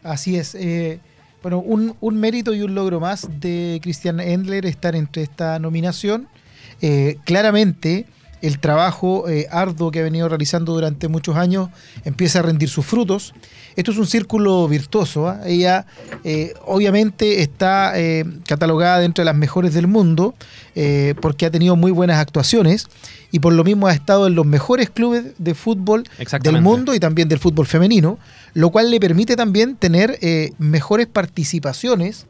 [0.03, 0.55] Así es.
[0.55, 0.99] eh,
[1.41, 6.27] bueno, un, mérito y un logro más de Christian Endler estar entre esta nominación.
[6.81, 8.05] Eh, claramente,
[8.43, 11.69] el trabajo eh, arduo que ha venido realizando durante muchos años
[12.05, 13.33] empieza a rendir sus frutos.
[13.75, 15.27] Esto es un círculo virtuoso.
[15.27, 15.41] ¿ah?
[15.45, 15.85] Ella
[16.23, 20.35] eh, obviamente está eh, catalogada dentro de las mejores del mundo
[20.75, 22.87] eh, porque ha tenido muy buenas actuaciones
[23.31, 26.03] y por lo mismo ha estado en los mejores clubes de fútbol
[26.41, 28.19] del mundo y también del fútbol femenino,
[28.53, 30.19] lo cual le permite también tener
[30.57, 32.25] mejores participaciones.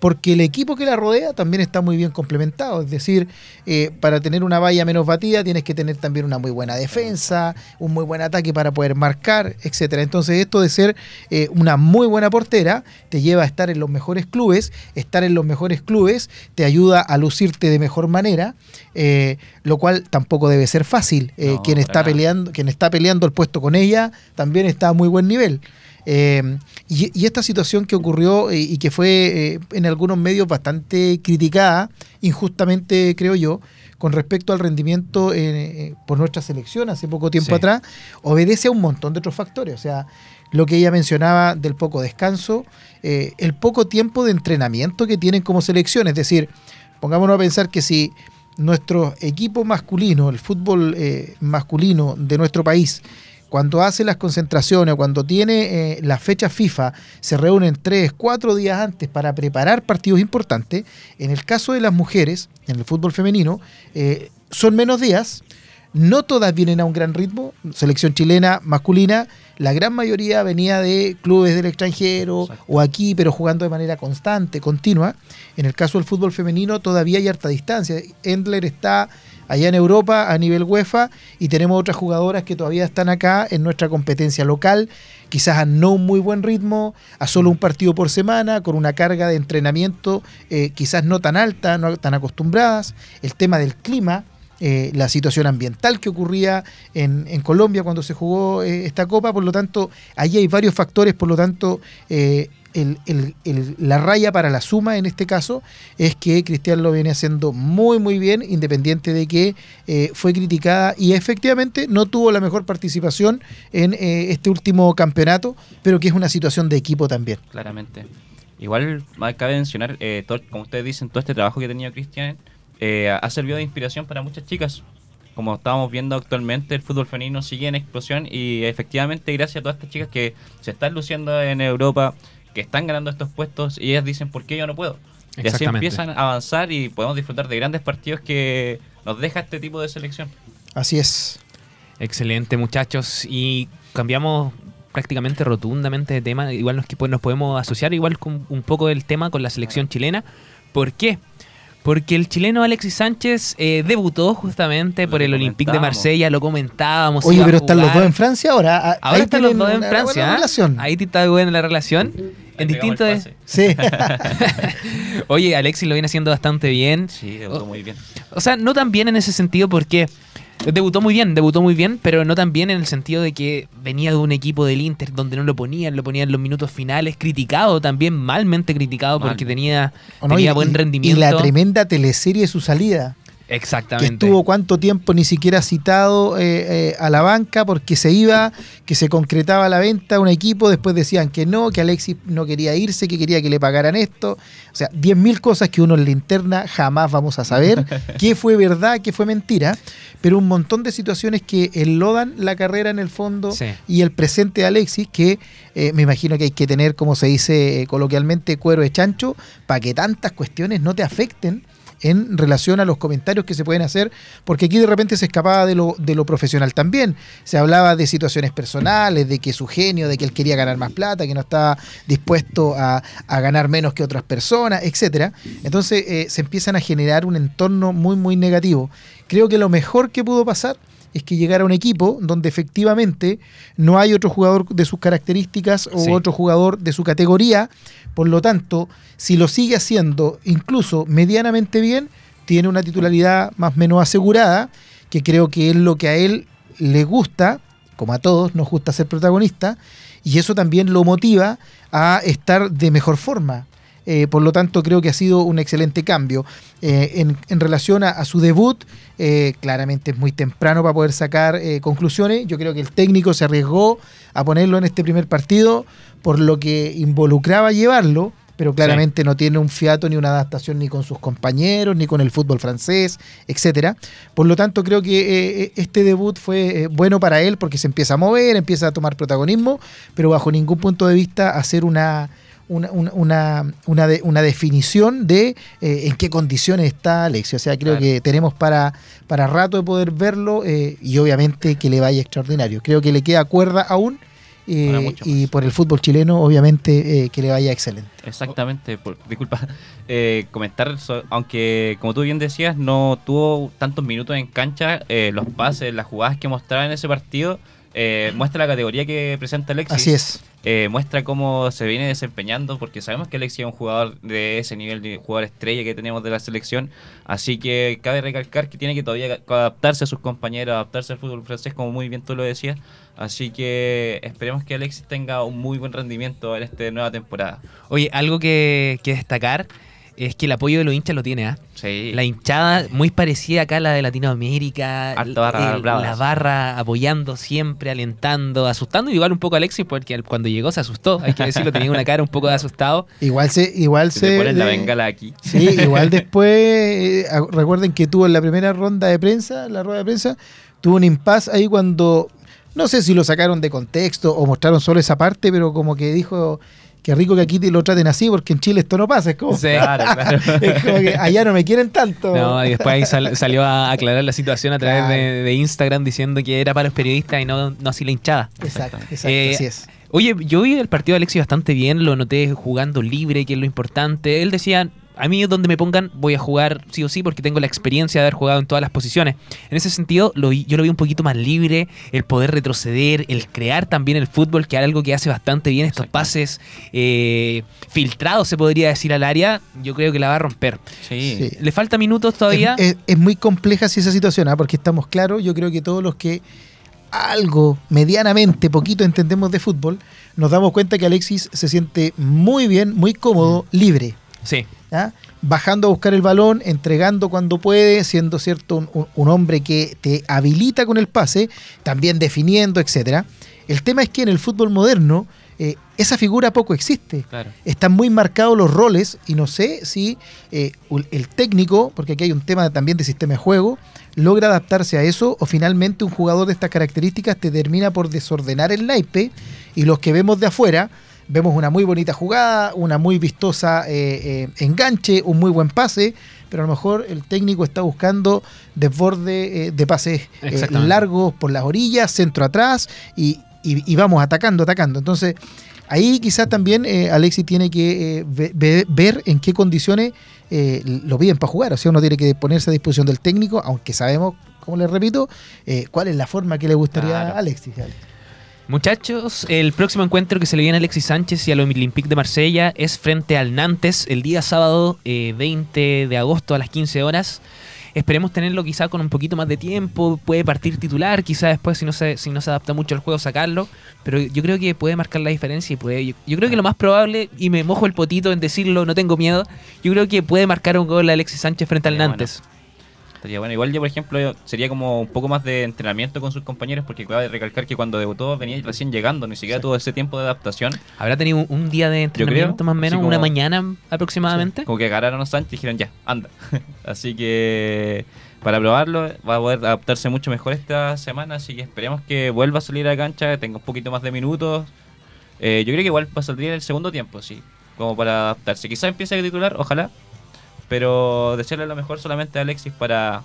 [0.00, 2.82] Porque el equipo que la rodea también está muy bien complementado.
[2.82, 3.28] Es decir,
[3.66, 7.54] eh, para tener una valla menos batida tienes que tener también una muy buena defensa,
[7.78, 10.02] un muy buen ataque para poder marcar, etcétera.
[10.02, 10.96] Entonces esto de ser
[11.30, 14.72] eh, una muy buena portera te lleva a estar en los mejores clubes.
[14.94, 18.54] Estar en los mejores clubes te ayuda a lucirte de mejor manera,
[18.94, 21.32] eh, lo cual tampoco debe ser fácil.
[21.36, 22.04] No, quien está nada.
[22.04, 25.60] peleando, quien está peleando el puesto con ella también está a muy buen nivel.
[26.12, 29.08] Eh, y, y esta situación que ocurrió eh, y que fue
[29.54, 31.88] eh, en algunos medios bastante criticada,
[32.20, 33.60] injustamente creo yo,
[33.96, 37.54] con respecto al rendimiento eh, por nuestra selección hace poco tiempo Sí.
[37.54, 37.82] atrás,
[38.22, 39.74] obedece a un montón de otros factores.
[39.76, 40.06] O sea,
[40.50, 42.64] lo que ella mencionaba del poco descanso,
[43.02, 46.08] el poco tiempo de entrenamiento que tienen como selección.
[46.08, 46.48] Es decir,
[47.00, 48.10] pongámonos a pensar que si
[48.56, 50.96] nuestro equipo masculino, el fútbol
[51.40, 53.02] masculino de nuestro país,
[53.50, 58.80] cuando hace las concentraciones, cuando tiene eh, la fecha FIFA, se reúnen tres, cuatro días
[58.80, 60.84] antes para preparar partidos importantes.
[61.18, 63.60] En el caso de las mujeres, en el fútbol femenino,
[63.94, 65.42] eh, son menos días.
[65.92, 67.52] No todas vienen a un gran ritmo.
[67.74, 69.26] Selección chilena masculina,
[69.58, 74.60] la gran mayoría venía de clubes del extranjero o aquí, pero jugando de manera constante,
[74.60, 75.16] continua.
[75.56, 78.00] En el caso del fútbol femenino todavía hay harta distancia.
[78.22, 79.10] Endler está
[79.50, 81.10] allá en Europa a nivel UEFA
[81.40, 84.88] y tenemos otras jugadoras que todavía están acá en nuestra competencia local,
[85.28, 88.92] quizás a no un muy buen ritmo, a solo un partido por semana, con una
[88.92, 92.94] carga de entrenamiento eh, quizás no tan alta, no tan acostumbradas.
[93.22, 94.22] El tema del clima,
[94.60, 96.62] eh, la situación ambiental que ocurría
[96.94, 101.14] en, Colombia cuando se jugó eh, esta copa, por lo tanto, allí hay varios factores,
[101.14, 101.80] por lo tanto,
[102.72, 105.62] la raya para la suma en este caso
[105.98, 109.54] es que Cristian lo viene haciendo muy muy bien, independiente de que
[109.86, 115.56] eh, fue criticada y efectivamente no tuvo la mejor participación en eh, este último campeonato,
[115.82, 117.38] pero que es una situación de equipo también.
[117.50, 118.06] Claramente.
[118.58, 119.02] Igual
[119.36, 122.36] cabe mencionar, eh, como ustedes dicen, todo este trabajo que ha tenido Cristian
[123.20, 124.82] ha servido de inspiración para muchas chicas.
[125.34, 129.76] Como estábamos viendo actualmente, el fútbol femenino sigue en explosión y efectivamente gracias a todas
[129.76, 132.14] estas chicas que se están luciendo en Europa,
[132.54, 134.98] que están ganando estos puestos y ellas dicen, ¿por qué yo no puedo?
[135.36, 139.60] Y así empiezan a avanzar y podemos disfrutar de grandes partidos que nos deja este
[139.60, 140.28] tipo de selección.
[140.74, 141.38] Así es.
[141.98, 143.24] Excelente, muchachos.
[143.28, 144.52] Y cambiamos
[144.92, 146.52] prácticamente rotundamente de tema.
[146.52, 150.24] Igual nos, nos podemos asociar igual con un poco del tema con la selección chilena.
[150.72, 151.18] ¿Por qué?
[151.82, 155.80] Porque el chileno Alexis Sánchez eh, debutó justamente Lo por el Olympique de.
[155.80, 157.24] Marsella, lo comentábamos.
[157.24, 158.76] Oye, pero están los dos en Francia ahora.
[158.76, 160.22] Ah, Ahora ahí están los dos en Francia.
[160.22, 160.76] buena relación.
[160.78, 162.12] Ahí está buena la relación.
[162.58, 163.34] En pegamos distinto el de...
[163.46, 163.68] Sí.
[165.28, 167.08] Oye, Alexis lo viene haciendo bastante bien.
[167.08, 167.96] Sí, debutó muy bien.
[168.32, 170.08] O sea, no tan bien en ese sentido porque
[170.64, 173.68] debutó muy bien, debutó muy bien, pero no tan bien en el sentido de que
[173.82, 176.70] venía de un equipo del Inter donde no lo ponían, lo ponían en los minutos
[176.70, 180.34] finales, criticado también, malmente criticado porque tenía, ¿O no?
[180.36, 181.18] tenía Y- buen rendimiento.
[181.18, 183.16] Y la tremenda teleserie de su salida.
[183.50, 184.26] Que Exactamente.
[184.26, 186.42] estuvo cuánto tiempo ni siquiera citado eh,
[186.90, 188.52] eh, a la banca porque se iba,
[188.86, 192.46] que se concretaba la venta a un equipo, después decían que no, que Alexis no
[192.46, 194.32] quería irse, que quería que le pagaran esto.
[194.72, 197.84] O sea, 10.000 cosas que uno en la interna jamás vamos a saber
[198.18, 199.76] qué fue verdad, qué fue mentira,
[200.20, 203.66] pero un montón de situaciones que enlodan la carrera en el fondo Sí.
[203.88, 205.38] y el presente de Alexis, que
[205.74, 209.36] eh, me imagino que hay que tener, como se dice coloquialmente, cuero de chancho,
[209.66, 211.64] para que tantas cuestiones no te afecten
[212.02, 214.10] en relación a los comentarios que se pueden hacer,
[214.44, 217.16] porque aquí de repente se escapaba de lo, de lo profesional también.
[217.44, 220.92] Se hablaba de situaciones personales, de que su genio, de que él quería ganar más
[220.92, 225.32] plata, que no estaba dispuesto a, a ganar menos que otras personas, etcétera.
[225.64, 228.90] Entonces eh, se empiezan a generar un entorno muy, muy negativo.
[229.26, 230.76] Creo que lo mejor que pudo pasar
[231.12, 233.40] es que llegara un equipo donde efectivamente
[233.76, 236.10] no hay otro jugador de sus características o Sí.
[236.12, 237.68] otro jugador de su categoría.
[238.14, 242.08] Por lo tanto, si lo sigue haciendo incluso medianamente bien,
[242.44, 244.70] tiene una titularidad más o menos asegurada,
[245.08, 246.46] que creo que es lo que a él
[246.78, 247.60] le gusta,
[247.96, 249.78] como a todos, nos gusta ser protagonista,
[250.24, 251.58] y eso también lo motiva
[251.92, 253.66] a estar de mejor forma.
[254.06, 256.44] Eh, por lo tanto, creo que ha sido un excelente cambio.
[256.82, 258.82] Eh, en, relación a, su debut,
[259.18, 262.46] eh, claramente es muy temprano para poder sacar conclusiones.
[262.46, 263.98] Yo creo que el técnico se arriesgó
[264.34, 265.86] a ponerlo en este primer partido
[266.22, 270.88] por lo que involucraba llevarlo, pero claramente no tiene un fiato ni una adaptación ni
[270.88, 273.18] con sus compañeros, ni con el fútbol francés,
[273.48, 273.96] etcétera.
[274.34, 277.86] Por lo tanto, creo que eh, este debut fue eh, bueno para él porque se
[277.86, 279.80] empieza a mover, empieza a tomar protagonismo,
[280.14, 282.28] pero bajo ningún punto de vista hacer una,
[282.68, 287.56] una, una, una, una de- una definición de eh, en qué condiciones está Alexio.
[287.56, 288.00] O sea, creo Claro.
[288.00, 288.92] que tenemos para,
[289.26, 292.82] para rato de poder verlo eh, y obviamente que le vaya extraordinario.
[292.82, 294.18] Creo que le queda cuerda aún.
[294.72, 298.08] Eh, y por el fútbol chileno, obviamente, eh, que le vaya excelente.
[298.24, 299.60] Exactamente, por- disculpa,
[300.08, 305.30] eh, comentar, so- aunque como tú bien decías, no tuvo tantos minutos en cancha, eh,
[305.34, 307.58] los pases, las jugadas que mostraba en ese partido,
[307.94, 309.96] eh, muestra la categoría que presenta Alexis.
[309.96, 310.44] Así es.
[310.62, 314.76] Eh, muestra cómo se viene desempeñando, porque sabemos que Alexis es un jugador de ese
[314.76, 316.90] nivel de jugador estrella que tenemos de la selección,
[317.24, 321.42] así que cabe recalcar que tiene que todavía adaptarse a sus compañeros, adaptarse al fútbol
[321.44, 322.78] francés, como muy bien tú lo decías,
[323.16, 327.60] así que esperemos que Alexis tenga un muy buen rendimiento en esta nueva temporada.
[327.88, 329.66] Oye, algo que, que destacar
[330.16, 331.58] es que el apoyo de los hinchas lo tiene, ¿ah?
[331.74, 332.12] Sí.
[332.14, 335.12] La hinchada muy parecida acá a la de Latinoamérica.
[335.12, 336.00] Harta barra el- brava.
[336.02, 340.80] la barra apoyando siempre, alentando, asustando igual un poco a Alexis porque cuando llegó se
[340.80, 341.20] asustó.
[341.22, 343.06] Hay que decirlo, tenía una cara un poco de asustado.
[343.20, 344.30] Igual se, igual se.
[344.32, 345.32] te pones la bengala aquí.
[345.42, 349.98] Sí, igual después, eh, recuerden que tuvo en la primera ronda de prensa, la rueda
[349.98, 350.36] de prensa,
[350.80, 352.28] tuvo un impasse ahí cuando,
[352.74, 356.12] no sé si lo sacaron de contexto o mostraron solo esa parte, pero como que
[356.12, 356.60] dijo,
[357.02, 359.36] qué rico que aquí te lo traten así, porque en Chile esto no pasa, es
[359.36, 359.68] como, Sí.
[359.68, 360.38] Claro, claro.
[360.60, 362.34] es como que allá no me quieren tanto.
[362.34, 365.14] No, y después ahí sal- salió a aclarar la situación a través Claro.
[365.14, 368.50] de, de Instagram diciendo que era para los periodistas y no, no así la hinchada.
[368.62, 369.86] Exacto, exacto, Eh, así es.
[370.12, 373.58] Oye, yo vi el partido de Alexis bastante bien, lo noté jugando libre, que es
[373.60, 374.42] lo importante.
[374.42, 374.88] Él decía,
[375.20, 378.20] a mí donde me pongan voy a jugar sí o sí porque tengo la experiencia
[378.20, 379.36] de haber jugado en todas las posiciones.
[379.70, 383.24] En ese sentido, lo vi- yo lo vi un poquito más libre, el poder retroceder,
[383.28, 386.60] el crear también el fútbol, que es algo que hace bastante bien, estos pases
[386.92, 390.78] eh, filtrados, se podría decir, al área, yo creo que la va a romper.
[391.08, 391.36] Sí.
[391.50, 391.56] Sí.
[391.60, 392.74] ¿Le falta minutos todavía?
[392.78, 394.56] Es, es- es muy compleja si esa situación, ¿ah?
[394.56, 396.40] porque estamos claros, yo creo que todos los que
[397.10, 399.98] algo medianamente poquito entendemos de fútbol,
[400.36, 404.14] nos damos cuenta que Alexis se siente muy bien, muy cómodo, libre.
[404.44, 404.64] Sí.
[405.42, 409.96] Bajando a buscar el balón, entregando cuando puede, siendo cierto un, un- un hombre que
[410.00, 411.48] te habilita con el pase,
[411.82, 413.24] también definiendo, etcétera.
[413.68, 415.26] El tema es que en el fútbol moderno
[415.58, 417.50] eh, esa figura poco existe Claro.
[417.66, 420.16] están muy marcados los roles y no sé si
[420.50, 420.72] eh,
[421.10, 423.78] el técnico, porque aquí hay un tema también de sistema de juego,
[424.14, 428.72] logra adaptarse a eso o finalmente un jugador de estas características te termina por desordenar
[428.72, 429.30] el naipe
[429.74, 430.90] y los que vemos de afuera
[431.30, 436.14] vemos una muy bonita jugada, una muy vistosa eh, eh, enganche, un muy buen pase,
[436.48, 438.42] pero a lo mejor el técnico está buscando
[438.74, 440.22] desborde eh, de pases
[440.88, 444.98] largos por las orillas, centro atrás y, y- y vamos atacando, atacando.
[444.98, 445.34] Entonces,
[445.88, 450.12] ahí quizás también eh, Alexis tiene que eh, ve- ve- ver en qué condiciones
[450.50, 451.72] eh, lo piden para jugar.
[451.72, 455.28] O sea, uno tiene que ponerse a disposición del técnico, aunque sabemos, como les repito,
[455.92, 457.34] cuál es la forma que le gustaría Claro.
[457.36, 457.72] a Alexis.
[458.70, 462.14] Muchachos, el próximo encuentro que se le viene a Alexis Sánchez y al Olympique de
[462.14, 467.02] Marsella es frente al Nantes el día sábado eh, 20 de agosto a las 15
[467.02, 467.42] horas.
[467.94, 471.84] Esperemos tenerlo quizá con un poquito más de tiempo, puede partir titular, quizá después si
[471.84, 473.66] no se, si no se adapta mucho al juego sacarlo,
[474.04, 476.62] pero yo creo que puede marcar la diferencia y puede, yo, yo creo que lo
[476.62, 479.42] más probable, y me mojo el potito en decirlo, no tengo miedo,
[479.82, 482.40] yo creo que puede marcar un gol a Alexis Sánchez frente al Nantes.
[483.20, 483.52] Estaría bueno.
[483.52, 487.04] Igual yo, por ejemplo, sería como un poco más de entrenamiento con sus compañeros, porque
[487.04, 490.72] cabe recalcar que cuando debutó venía recién llegando, ni siquiera tuvo ese tiempo de adaptación.
[490.96, 494.64] Habrá tenido un, un día de entrenamiento creo, más o menos, una mañana aproximadamente.
[494.64, 496.30] Como que agarraron a Sánchez y dijeron, ya, anda.
[496.84, 498.06] así que
[498.42, 502.56] para probarlo va a poder adaptarse mucho mejor esta semana, así que esperemos que vuelva
[502.56, 504.66] a salir a la cancha, que tenga un poquito más de minutos.
[505.40, 507.42] Eh, yo creo que igual va a salir en el segundo tiempo, sí,
[507.76, 508.66] como para adaptarse.
[508.66, 509.90] Quizá empiece a titular, ojalá,
[510.70, 513.22] pero desearle lo mejor solamente a Alexis para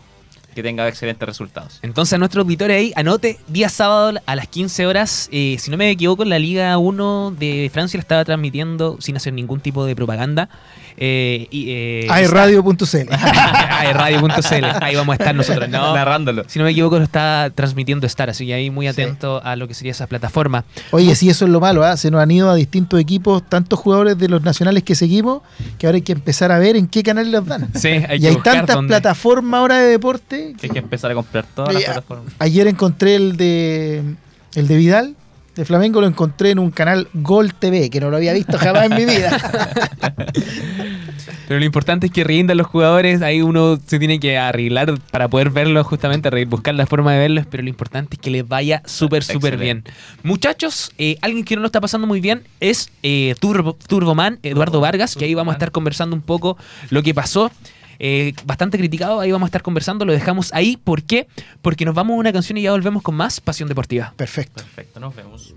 [0.56, 1.80] que tenga excelentes resultados.
[1.84, 5.78] Entonces, a nuestro auditorio ahí, anote, día sábado a las 15 horas, eh, si no
[5.78, 9.96] me equivoco, la Liga 1 de Francia la estaba transmitiendo sin hacer ningún tipo de
[9.96, 10.50] propaganda.
[10.98, 13.14] Eh, y, eh, aerradio.cl.
[13.14, 15.94] aerradio.cl, ahí vamos a estar nosotros, ¿no?
[15.94, 16.44] Narrándolo.
[16.48, 19.68] Si no me equivoco, lo está transmitiendo Star, así que ahí muy atento a lo
[19.68, 20.64] que sería esa plataforma.
[20.92, 21.98] Oye, sí, eso es lo malo, ¿ah?
[21.98, 25.42] se nos han ido a distintos equipos, tantos jugadores de los nacionales que seguimos,
[25.78, 27.70] que ahora hay que empezar a ver en qué canal los dan.
[27.76, 28.90] Sí, hay y que hay tantas dónde.
[28.90, 30.56] plataformas ahora de deporte.
[30.60, 32.34] Que hay que empezar a comprar todas las plataformas.
[32.40, 34.04] Ayer encontré el de
[34.56, 35.16] el de Vidal,
[35.56, 38.86] de Flamengo, lo encontré en un canal Gol TV, que no lo había visto jamás
[38.86, 39.38] en mi vida.
[41.48, 45.28] Pero lo importante es que rindan los jugadores, ahí uno se tiene que arreglar para
[45.28, 48.82] poder verlos, justamente buscar la forma de verlos, pero lo importante es que les vaya
[48.86, 49.84] súper, súper bien.
[50.24, 54.82] Muchachos, eh, alguien que no lo está pasando muy bien es eh, Turbo, Turboman, Eduardo
[54.82, 56.58] Vargas, que ahí vamos a estar conversando un poco
[56.90, 57.52] lo que pasó.
[58.00, 60.78] Eh, bastante criticado, ahí vamos a estar conversando, lo dejamos ahí.
[60.78, 61.28] ¿Por qué?
[61.62, 64.14] Porque nos vamos a una canción y ya volvemos con más Pasión Deportiva.
[64.16, 64.64] Perfecto.
[64.64, 65.54] Perfecto, nos vemos.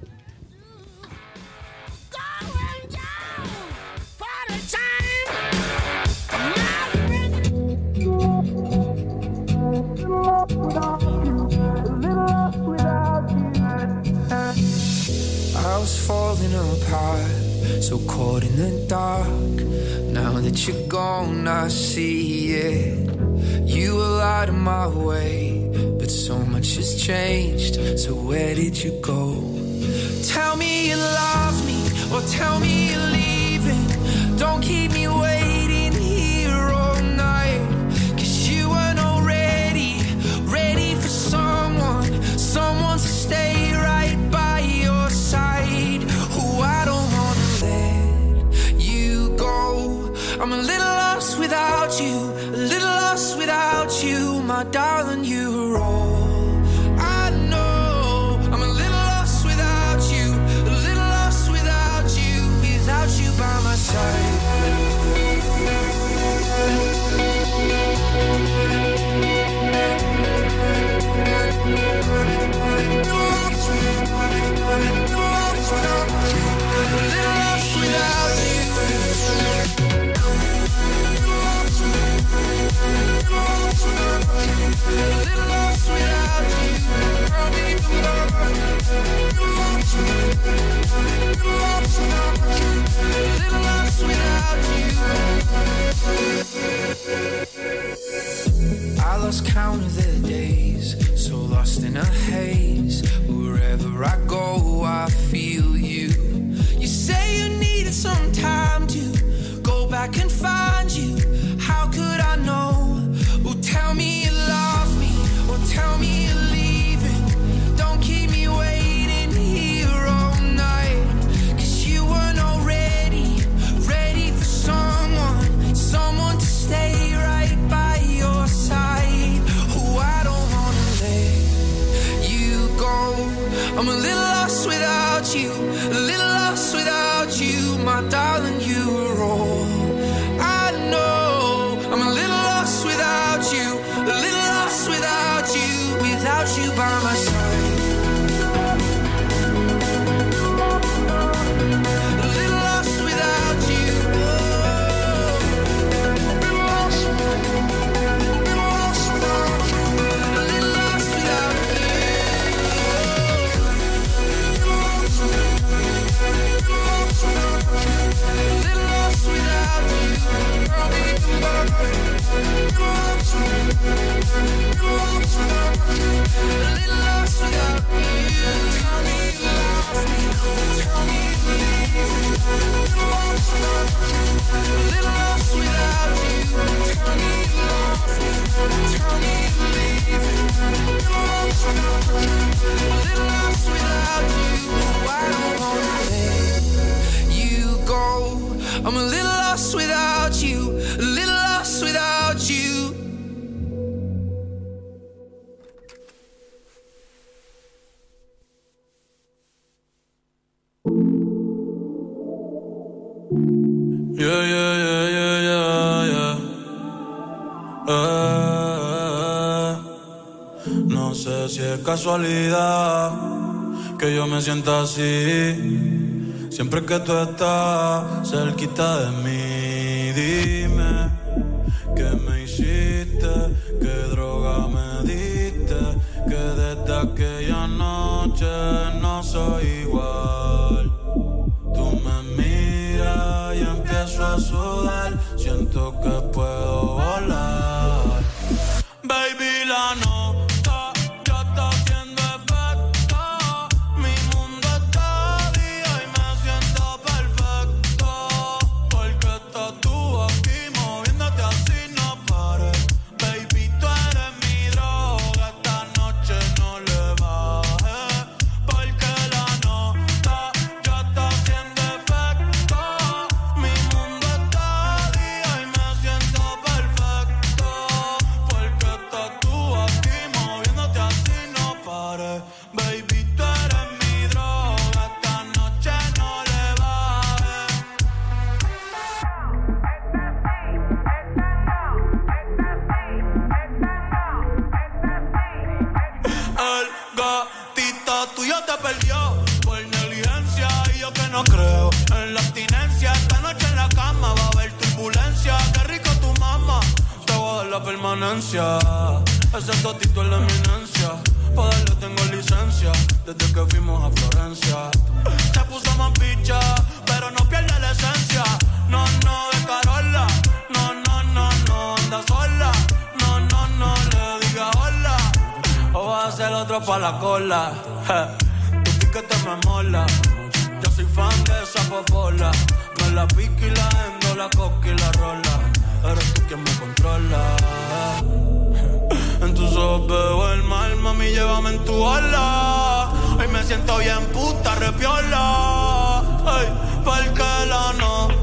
[15.78, 17.30] Was falling apart,
[17.80, 19.28] so caught in the dark.
[20.12, 23.08] Now that you're gone, I see it.
[23.62, 25.70] You were out of my way,
[26.00, 27.76] but so much has changed.
[27.96, 29.34] So where did you go?
[30.26, 31.80] Tell me you love me,
[32.12, 34.36] or tell me you're leaving.
[34.36, 35.37] Don't keep me waiting
[51.58, 52.16] without you,
[52.54, 56.28] a little lost without you, my darling, you are all
[56.98, 58.38] I know.
[58.52, 63.74] I'm a little lost without you, a little lost without you, without you by my
[63.74, 64.38] side.
[76.90, 78.27] A little lost without you.
[214.18, 216.34] Yeah, yeah, yeah, yeah, yeah, yeah.
[217.94, 219.70] Eh,
[220.88, 223.12] no sé si es casualidad
[223.96, 226.50] que yo me sienta así.
[226.50, 231.10] Siempre que tú estás cerquita de mí, dime
[231.94, 233.32] qué me hiciste,
[233.80, 235.78] qué droga me diste,
[236.28, 238.50] que desde aquella noche
[239.00, 240.27] no soy igual.
[326.38, 327.72] A ser otro pa' la cola.
[328.06, 330.06] Je, Tu piquete me mola.
[330.80, 332.52] Yo soy fan de esa popola.
[332.98, 335.54] Me la pique y la endo, la coca y la rola.
[336.04, 337.42] Eres tú quien me controla.
[339.42, 343.10] En tus ojos veo el mal, mami, llévame en tu ola.
[343.36, 346.22] Hoy me siento bien puta, repiola.
[346.46, 346.68] Ay,
[347.04, 348.37] porque la nota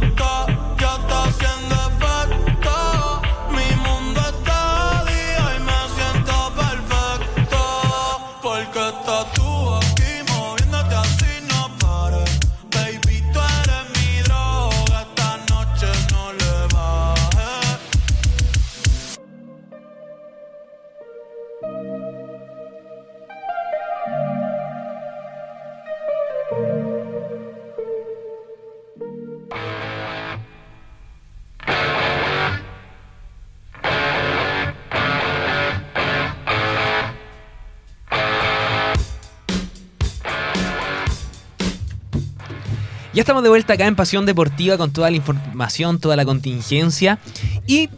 [43.16, 47.18] Ya estamos de vuelta acá en Pasión Deportiva con toda la información, toda la contingencia.
[47.66, 47.90] Y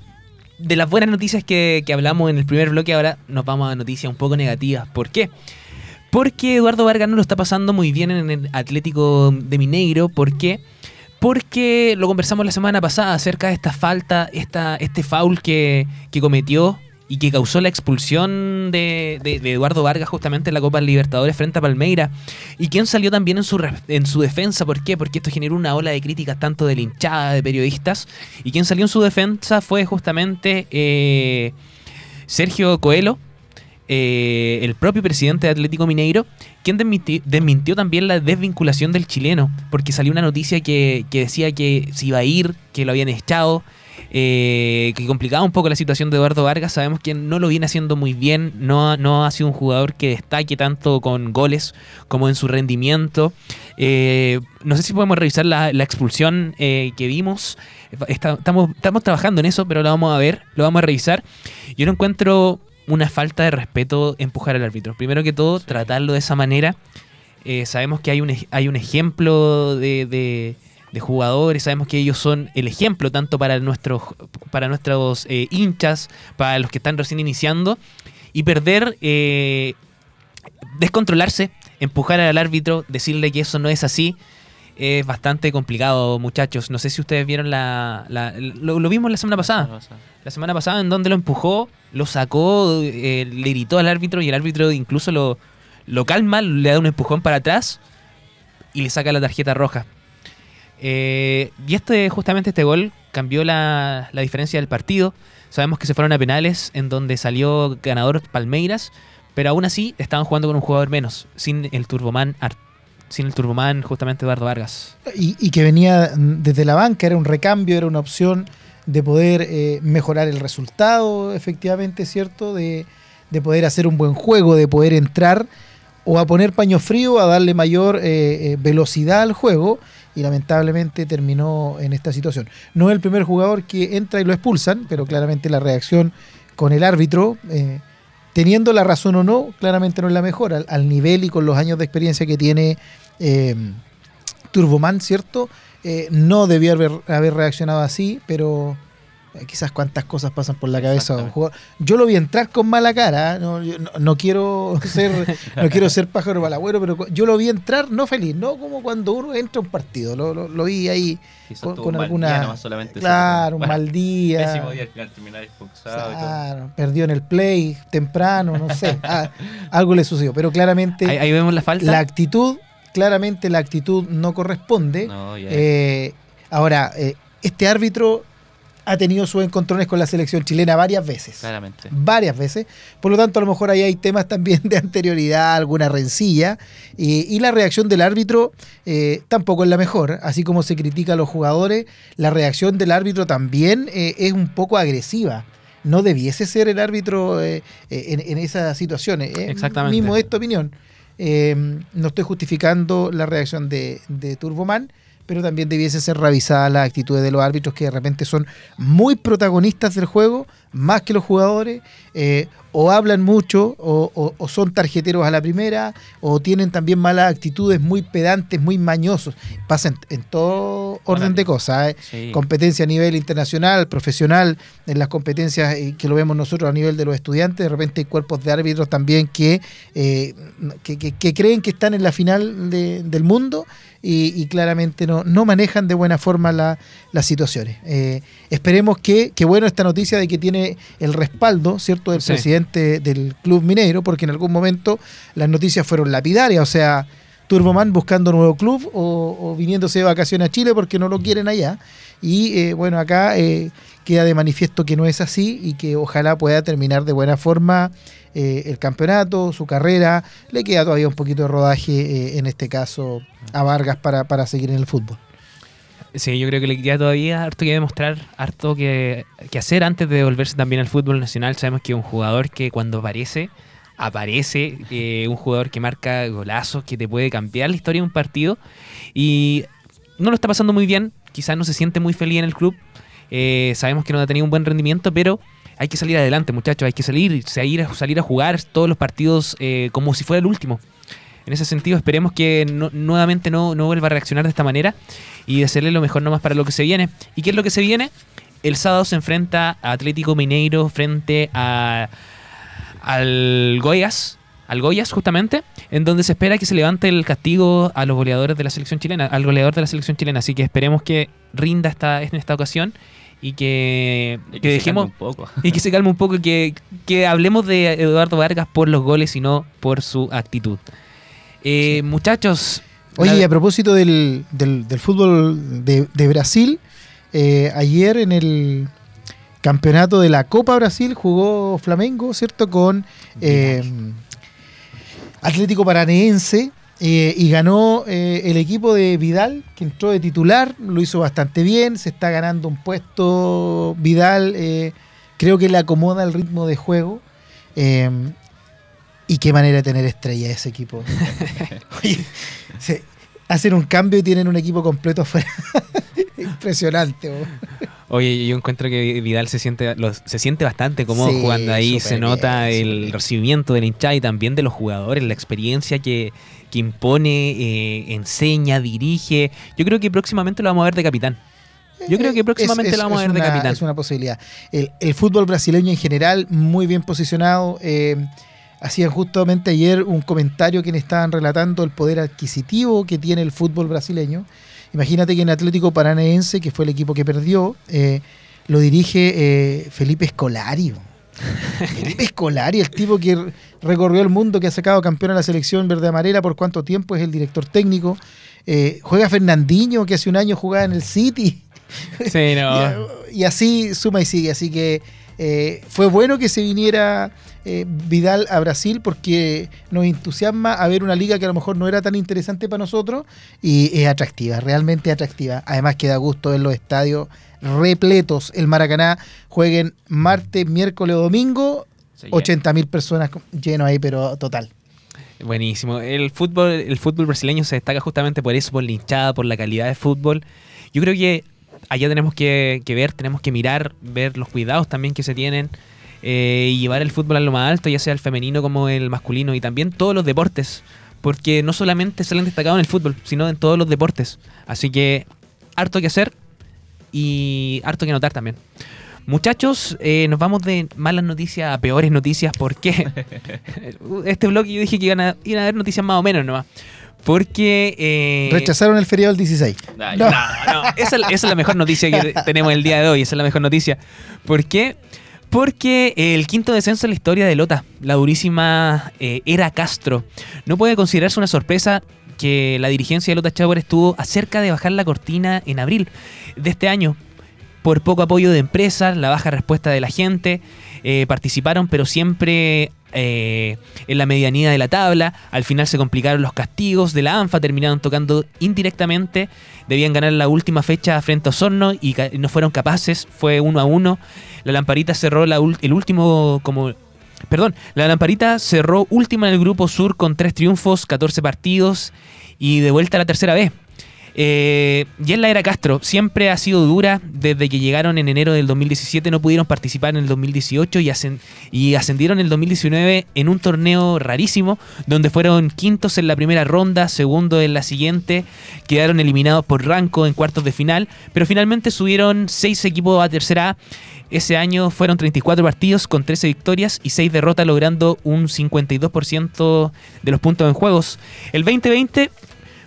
[0.60, 4.12] de las buenas noticias que, hablamos en el primer bloque, ahora nos vamos a noticias
[4.12, 4.88] un poco negativas.
[4.90, 5.32] ¿Por qué?
[6.12, 10.08] Porque Eduardo Vargas no lo está pasando muy bien en el Atlético de Mineiro.
[10.08, 10.60] ¿Por qué?
[11.20, 16.22] Porque lo conversamos la semana pasada acerca de esta falta, esta, este foul que, que
[16.22, 16.78] cometió
[17.10, 21.36] y que causó la expulsión de, de- de Eduardo Vargas justamente en la Copa Libertadores
[21.36, 22.12] frente a Palmeira.
[22.58, 24.98] Y quien salió también en su, en su defensa, ¿por qué?
[24.98, 28.08] Porque esto generó una ola de críticas tanto de hinchada, de periodistas.
[28.44, 31.54] Y quien salió en su defensa fue justamente eh,
[32.26, 33.18] Sergio Coelho,
[33.88, 36.26] eh, el propio presidente de Atlético Mineiro,
[36.64, 41.54] quien desminti- desmintió también la desvinculación del chileno, porque salió una noticia que, que decía
[41.54, 43.64] que se iba a ir, que lo habían echado,
[44.12, 46.74] eh, que complicaba un poco la situación de Eduardo Vargas.
[46.74, 49.94] Sabemos que no lo viene haciendo muy bien, no, ha- no ha sido un jugador
[49.94, 51.74] que destaque tanto con goles
[52.08, 53.34] como en su rendimiento.
[53.78, 57.58] Eh, no sé si podemos revisar la, la expulsión eh, que vimos.
[58.08, 61.24] Está- estamos, estamos trabajando en eso, pero lo vamos a ver, lo vamos a revisar.
[61.78, 64.96] Yo no encuentro una falta de respeto empujar al árbitro.
[64.98, 66.76] Primero que todo, tratarlo de esa manera.
[67.46, 70.56] Eh, sabemos que hay un, hay un ejemplo de, de-
[70.92, 74.02] de jugadores, sabemos que ellos son el ejemplo tanto para nuestros,
[74.52, 77.78] para nuestros eh, hinchas, para los que están recién iniciando,
[78.34, 79.74] y perder, eh,
[80.80, 84.16] descontrolarse, empujar al árbitro, decirle que eso no es así,
[84.78, 86.70] es bastante complicado, muchachos.
[86.70, 88.06] No sé si ustedes vieron la...
[88.10, 89.80] la- lo, lo vimos la semana pasada.
[90.24, 94.30] La semana pasada en donde lo empujó, lo sacó, eh, le gritó al árbitro y
[94.30, 95.38] el árbitro incluso lo,
[95.88, 97.80] lo calma, le da un empujón para atrás
[98.74, 99.86] y le saca la tarjeta roja.
[100.80, 105.14] Eh, y este, justamente este gol cambió la, la diferencia del partido.
[105.50, 108.92] Sabemos que se fueron a penales en donde salió ganador Palmeiras,
[109.34, 112.36] pero aún así estaban jugando con un jugador menos, sin el Turboman
[113.10, 114.98] sin el Turboman, justamente Eduardo Vargas.
[115.16, 118.50] y, y que venía desde la banca, era un recambio, era una opción
[118.86, 122.54] de poder eh, mejorar el resultado, efectivamente, ¿cierto?
[122.54, 122.86] De,
[123.30, 125.46] de poder hacer un buen juego, de poder entrar
[126.04, 129.80] o a poner paño frío, a darle mayor eh, velocidad al juego
[130.18, 132.50] y lamentablemente terminó en esta situación.
[132.74, 136.12] No es el primer jugador que entra y lo expulsan, pero claramente la reacción
[136.56, 137.82] con el árbitro, eh,
[138.34, 141.56] teniendo la razón o no, claramente no es la mejor, al, nivel y con los
[141.56, 142.80] años de experiencia que tiene
[143.20, 143.56] eh,
[144.50, 145.50] Turboman, ¿cierto?
[145.84, 148.76] Eh, no debió haber, haber reaccionado así, pero
[149.48, 151.56] quizás cuántas cosas pasan por la cabeza de un jugador.
[151.80, 153.40] Yo lo vi entrar con mala cara, ¿eh?
[153.40, 157.50] no, yo no, no quiero ser no quiero ser pájaro balagüero, pero yo lo vi
[157.50, 160.90] entrar no feliz, no como cuando uno entra a un partido, lo, lo- lo vi
[160.90, 162.58] ahí Quizás con, alguna...
[162.58, 164.46] solamente claro, un mal día.
[164.54, 166.22] Pésimo día al final terminar expulsado y todo.
[166.22, 169.30] Claro, perdió en el play temprano, no sé, ah,
[169.72, 171.86] algo le sucedió, pero claramente Ahí, ahí vemos la falta.
[171.86, 172.58] la actitud,
[172.94, 175.08] claramente la actitud no corresponde.
[175.08, 175.36] No.
[175.38, 176.14] Eh,
[176.50, 178.24] ahora, eh, este árbitro
[178.88, 181.38] ha tenido sus encontrones con la selección chilena varias veces.
[181.42, 181.90] Claramente.
[181.92, 182.66] Varias veces.
[183.02, 186.58] Por lo tanto, a lo mejor ahí hay temas también de anterioridad, alguna rencilla.
[186.98, 188.54] eh, y la reacción del árbitro
[188.86, 190.20] eh, tampoco es la mejor.
[190.24, 191.86] Así como se critica a los jugadores,
[192.16, 195.44] la reacción del árbitro también eh, es un poco agresiva.
[195.84, 199.38] No debiese ser el árbitro eh, en, en esas situaciones.
[199.38, 199.52] eh.
[199.52, 199.96] Exactamente.
[199.96, 200.72] Mi modesta opinión.
[201.20, 201.56] Eh,
[201.94, 204.92] no estoy justificando la reacción de, de Turboman,
[205.28, 208.48] pero también debiese ser revisada la actitud de los árbitros que de repente son
[208.78, 211.82] muy protagonistas del juego, más que los jugadores,
[212.14, 217.00] eh, o hablan mucho, o, o- o son tarjeteros a la primera, o tienen también
[217.00, 219.36] malas actitudes, muy pedantes, muy mañosos.
[219.68, 221.90] Pasa en, en todo orden de cosas.
[221.92, 221.96] ¿eh?
[222.00, 222.32] Sí.
[222.32, 226.98] competencia a nivel internacional, profesional, en las competencias eh, que lo vemos nosotros a nivel
[226.98, 229.62] de los estudiantes, de repente hay cuerpos de árbitros también que,
[229.96, 230.36] eh,
[230.84, 233.66] que, que- que creen que están en la final de- del mundo
[234.08, 236.78] y, y claramente no, no manejan de buena forma la-
[237.12, 237.78] las situaciones.
[237.86, 242.32] Eh, esperemos que, que bueno esta noticia de que tiene el respaldo, ¿cierto?, del Sí.
[242.34, 244.98] presidente del Club Mineiro, porque en algún momento
[245.36, 247.06] las noticias fueron lapidarias, o sea,
[247.48, 251.48] Turboman buscando nuevo club o, o viniéndose de vacaciones a Chile porque no lo quieren
[251.48, 251.80] allá.
[252.22, 253.72] Y eh, bueno, acá eh,
[254.08, 257.92] queda de manifiesto que no es así y que ojalá pueda terminar de buena forma
[258.34, 260.24] eh, el campeonato, su carrera.
[260.50, 264.48] Le queda todavía un poquito de rodaje, eh, en este caso, a Vargas para, para
[264.48, 265.18] seguir en el fútbol.
[266.16, 269.26] Sí, yo creo que le queda todavía harto que demostrar, harto que,
[269.58, 271.58] hacer antes de volverse también al fútbol nacional.
[271.58, 273.50] Sabemos que un jugador que cuando aparece,
[273.98, 278.14] aparece, eh, un jugador que marca golazos, que te puede cambiar la historia de un
[278.14, 278.58] partido.
[279.14, 279.66] Y
[280.18, 282.74] no lo está pasando muy bien, quizás no se siente muy feliz en el club.
[283.32, 285.40] Eh, sabemos que no ha tenido un buen rendimiento, pero
[285.78, 286.86] hay que salir adelante, muchachos.
[286.86, 290.46] Hay que salir, salir, salir a jugar todos los partidos eh, como si fuera el
[290.46, 290.80] último.
[291.46, 294.96] En ese sentido, esperemos que nuevamente no, vuelva a reaccionar de esta manera
[295.46, 297.08] y hacerle lo mejor nomás para lo que se viene.
[297.36, 298.12] ¿Y qué es lo que se viene?
[298.64, 302.10] El sábado se enfrenta a Atlético Mineiro frente a,
[303.02, 304.37] al Goiás,
[304.68, 308.58] al Goiás justamente, en donde se espera que se levante el castigo a los goleadores
[308.58, 310.40] de la selección chilena, al goleador de la selección chilena.
[310.40, 312.94] Así que esperemos que rinda esta, en esta ocasión
[313.42, 315.50] y que, Y que se calme dejemos un poco.
[315.64, 316.74] y que se calme un poco y que,
[317.06, 320.80] que hablemos de Eduardo Vargas por los goles y no por su actitud.
[321.64, 322.82] Eh, Muchachos,
[323.18, 326.80] Oye, la- y a propósito del, del- del fútbol de, de Brasil,
[327.34, 328.88] eh, ayer en el
[329.62, 332.70] campeonato de la Copa Brasil jugó Flamengo, ¿cierto?
[332.70, 333.06] Con
[333.42, 333.84] eh,
[335.48, 341.02] Atlético Paranaense eh, y ganó eh, el equipo de Vidal, que entró de titular, lo
[341.02, 344.94] hizo bastante bien, se está ganando un puesto Vidal, eh,
[345.38, 347.22] creo que le acomoda el ritmo de juego.
[347.76, 348.10] eh,
[349.30, 351.04] y qué manera de tener estrella ese equipo.
[352.04, 352.18] Oye,
[352.80, 353.04] se-
[353.50, 355.48] hacen un cambio y tienen un equipo completo afuera.
[356.42, 357.30] Impresionante.
[357.30, 357.46] bo.
[358.10, 359.94] Oye, yo encuentro que Vidal se siente
[360.26, 362.00] se siente bastante cómodo Sí, jugando ahí.
[362.00, 366.32] Se nota bien, el recibimiento del hinchada y también de los jugadores, la experiencia que,
[366.72, 369.52] que impone, eh, enseña, dirige.
[369.78, 371.38] Yo creo que próximamente lo vamos a ver de capitán.
[372.08, 373.74] Yo creo que Eh, próximamente es- lo vamos a es ver de capitán.
[373.74, 374.40] Es una posibilidad.
[374.72, 377.78] El, el fútbol brasileño en general, muy bien posicionado.
[377.82, 378.16] eh,
[378.80, 383.88] hacían justamente ayer un comentario quienes estaban relatando el poder adquisitivo que tiene el fútbol
[383.88, 384.46] brasileño.
[384.94, 388.22] Imagínate que en Atlético Paranaense, que fue el equipo que perdió, eh,
[388.68, 390.92] lo dirige eh, Felipe Scolari.
[390.92, 391.02] bo.
[391.96, 395.88] Felipe Scolari, el tipo que recorrió el mundo, que ha sacado campeón a la selección
[395.88, 398.18] verde amarela por cuánto tiempo, es el director técnico.
[398.66, 401.64] Eh, juega Fernandinho, que hace un año jugaba en el City.
[402.32, 403.08] Sí, no.
[403.32, 404.52] Y, y así suma y sigue.
[404.52, 405.02] Así que
[405.38, 407.32] eh, fue bueno que se viniera
[407.70, 411.76] eh, Vidal a Brasil porque nos entusiasma a ver una liga que a lo mejor
[411.76, 413.26] no era tan interesante para nosotros
[413.62, 415.64] y es atractiva, realmente atractiva.
[415.66, 417.28] Además que da gusto ver los estadios
[417.62, 418.54] repletos.
[418.56, 421.86] El Maracaná jueguen martes, miércoles o domingo.
[422.16, 424.70] Sí, 80 mil personas llenos ahí, pero total.
[425.44, 426.00] Buenísimo.
[426.00, 429.58] El fútbol, el fútbol brasileño se destaca justamente por eso, por la hinchada, por la
[429.58, 430.46] calidad de fútbol.
[430.94, 431.44] Yo creo que
[431.90, 435.70] allá tenemos que, que ver, tenemos que mirar, ver los cuidados también que se tienen
[436.24, 439.10] eh, y llevar el fútbol a lo más alto, ya sea el femenino como el
[439.10, 440.84] masculino y también todos los deportes,
[441.22, 444.40] porque no solamente salen destacados en el fútbol, sino en todos los deportes.
[444.66, 445.26] Así que
[445.76, 446.34] harto que hacer
[447.12, 448.56] y harto que notar también.
[449.26, 453.08] Muchachos, eh, nos vamos de malas noticias a peores noticias porque
[454.26, 456.66] este blog yo dije que iban a, iban a haber noticias más o menos nomás.
[457.24, 457.94] Porque...
[457.98, 459.76] eh, Rechazaron el feriado del 16.
[460.00, 460.30] Ay, No.
[460.32, 460.38] no,
[460.74, 463.38] no, esa, esa es la mejor noticia que tenemos el día de hoy, esa es
[463.38, 463.98] la mejor noticia.
[464.46, 464.96] ¿Por qué?
[464.96, 465.18] Porque
[466.18, 470.24] el quinto descenso en la historia de Lota, la durísima eh, Era Castro,
[470.66, 472.04] no puede considerarse una sorpresa
[472.38, 476.10] que la dirigencia de Lota Chauer estuvo acerca de bajar la cortina en abril
[476.56, 477.16] de este año.
[477.82, 480.62] Por poco apoyo de empresas, la baja respuesta de la gente,
[481.04, 483.78] eh, participaron pero siempre eh,
[484.08, 485.34] en la medianía de la tabla.
[485.52, 489.50] Al final se complicaron los castigos de la ANFA, terminaron tocando indirectamente.
[489.88, 493.28] Debían ganar la última fecha frente a Osorno y no fueron capaces.
[493.30, 494.20] Fue uno a uno.
[494.64, 496.94] La Lamparita cerró el último como...
[497.50, 502.12] Perdón, la Lamparita cerró última en el grupo sur con tres triunfos, 14 partidos
[502.58, 503.72] y de vuelta la tercera vez.
[504.40, 508.54] Eh, y en la era Castro siempre ha sido dura desde que llegaron en enero
[508.54, 511.40] del 2017, no pudieron participar en el 2018 y, ascen-
[511.72, 514.78] y ascendieron en el 2019 en un torneo rarísimo
[515.08, 518.46] donde fueron quintos en la primera ronda, segundo en la siguiente,
[518.86, 523.70] quedaron eliminados por Ranco en cuartos de final, pero finalmente subieron seis equipos a tercera
[523.72, 523.78] A.
[524.30, 530.32] Ese año fueron 34 partidos con 13 victorias y 6 derrotas, logrando un 52% de
[530.32, 531.18] los puntos en juegos.
[531.54, 532.30] El 2020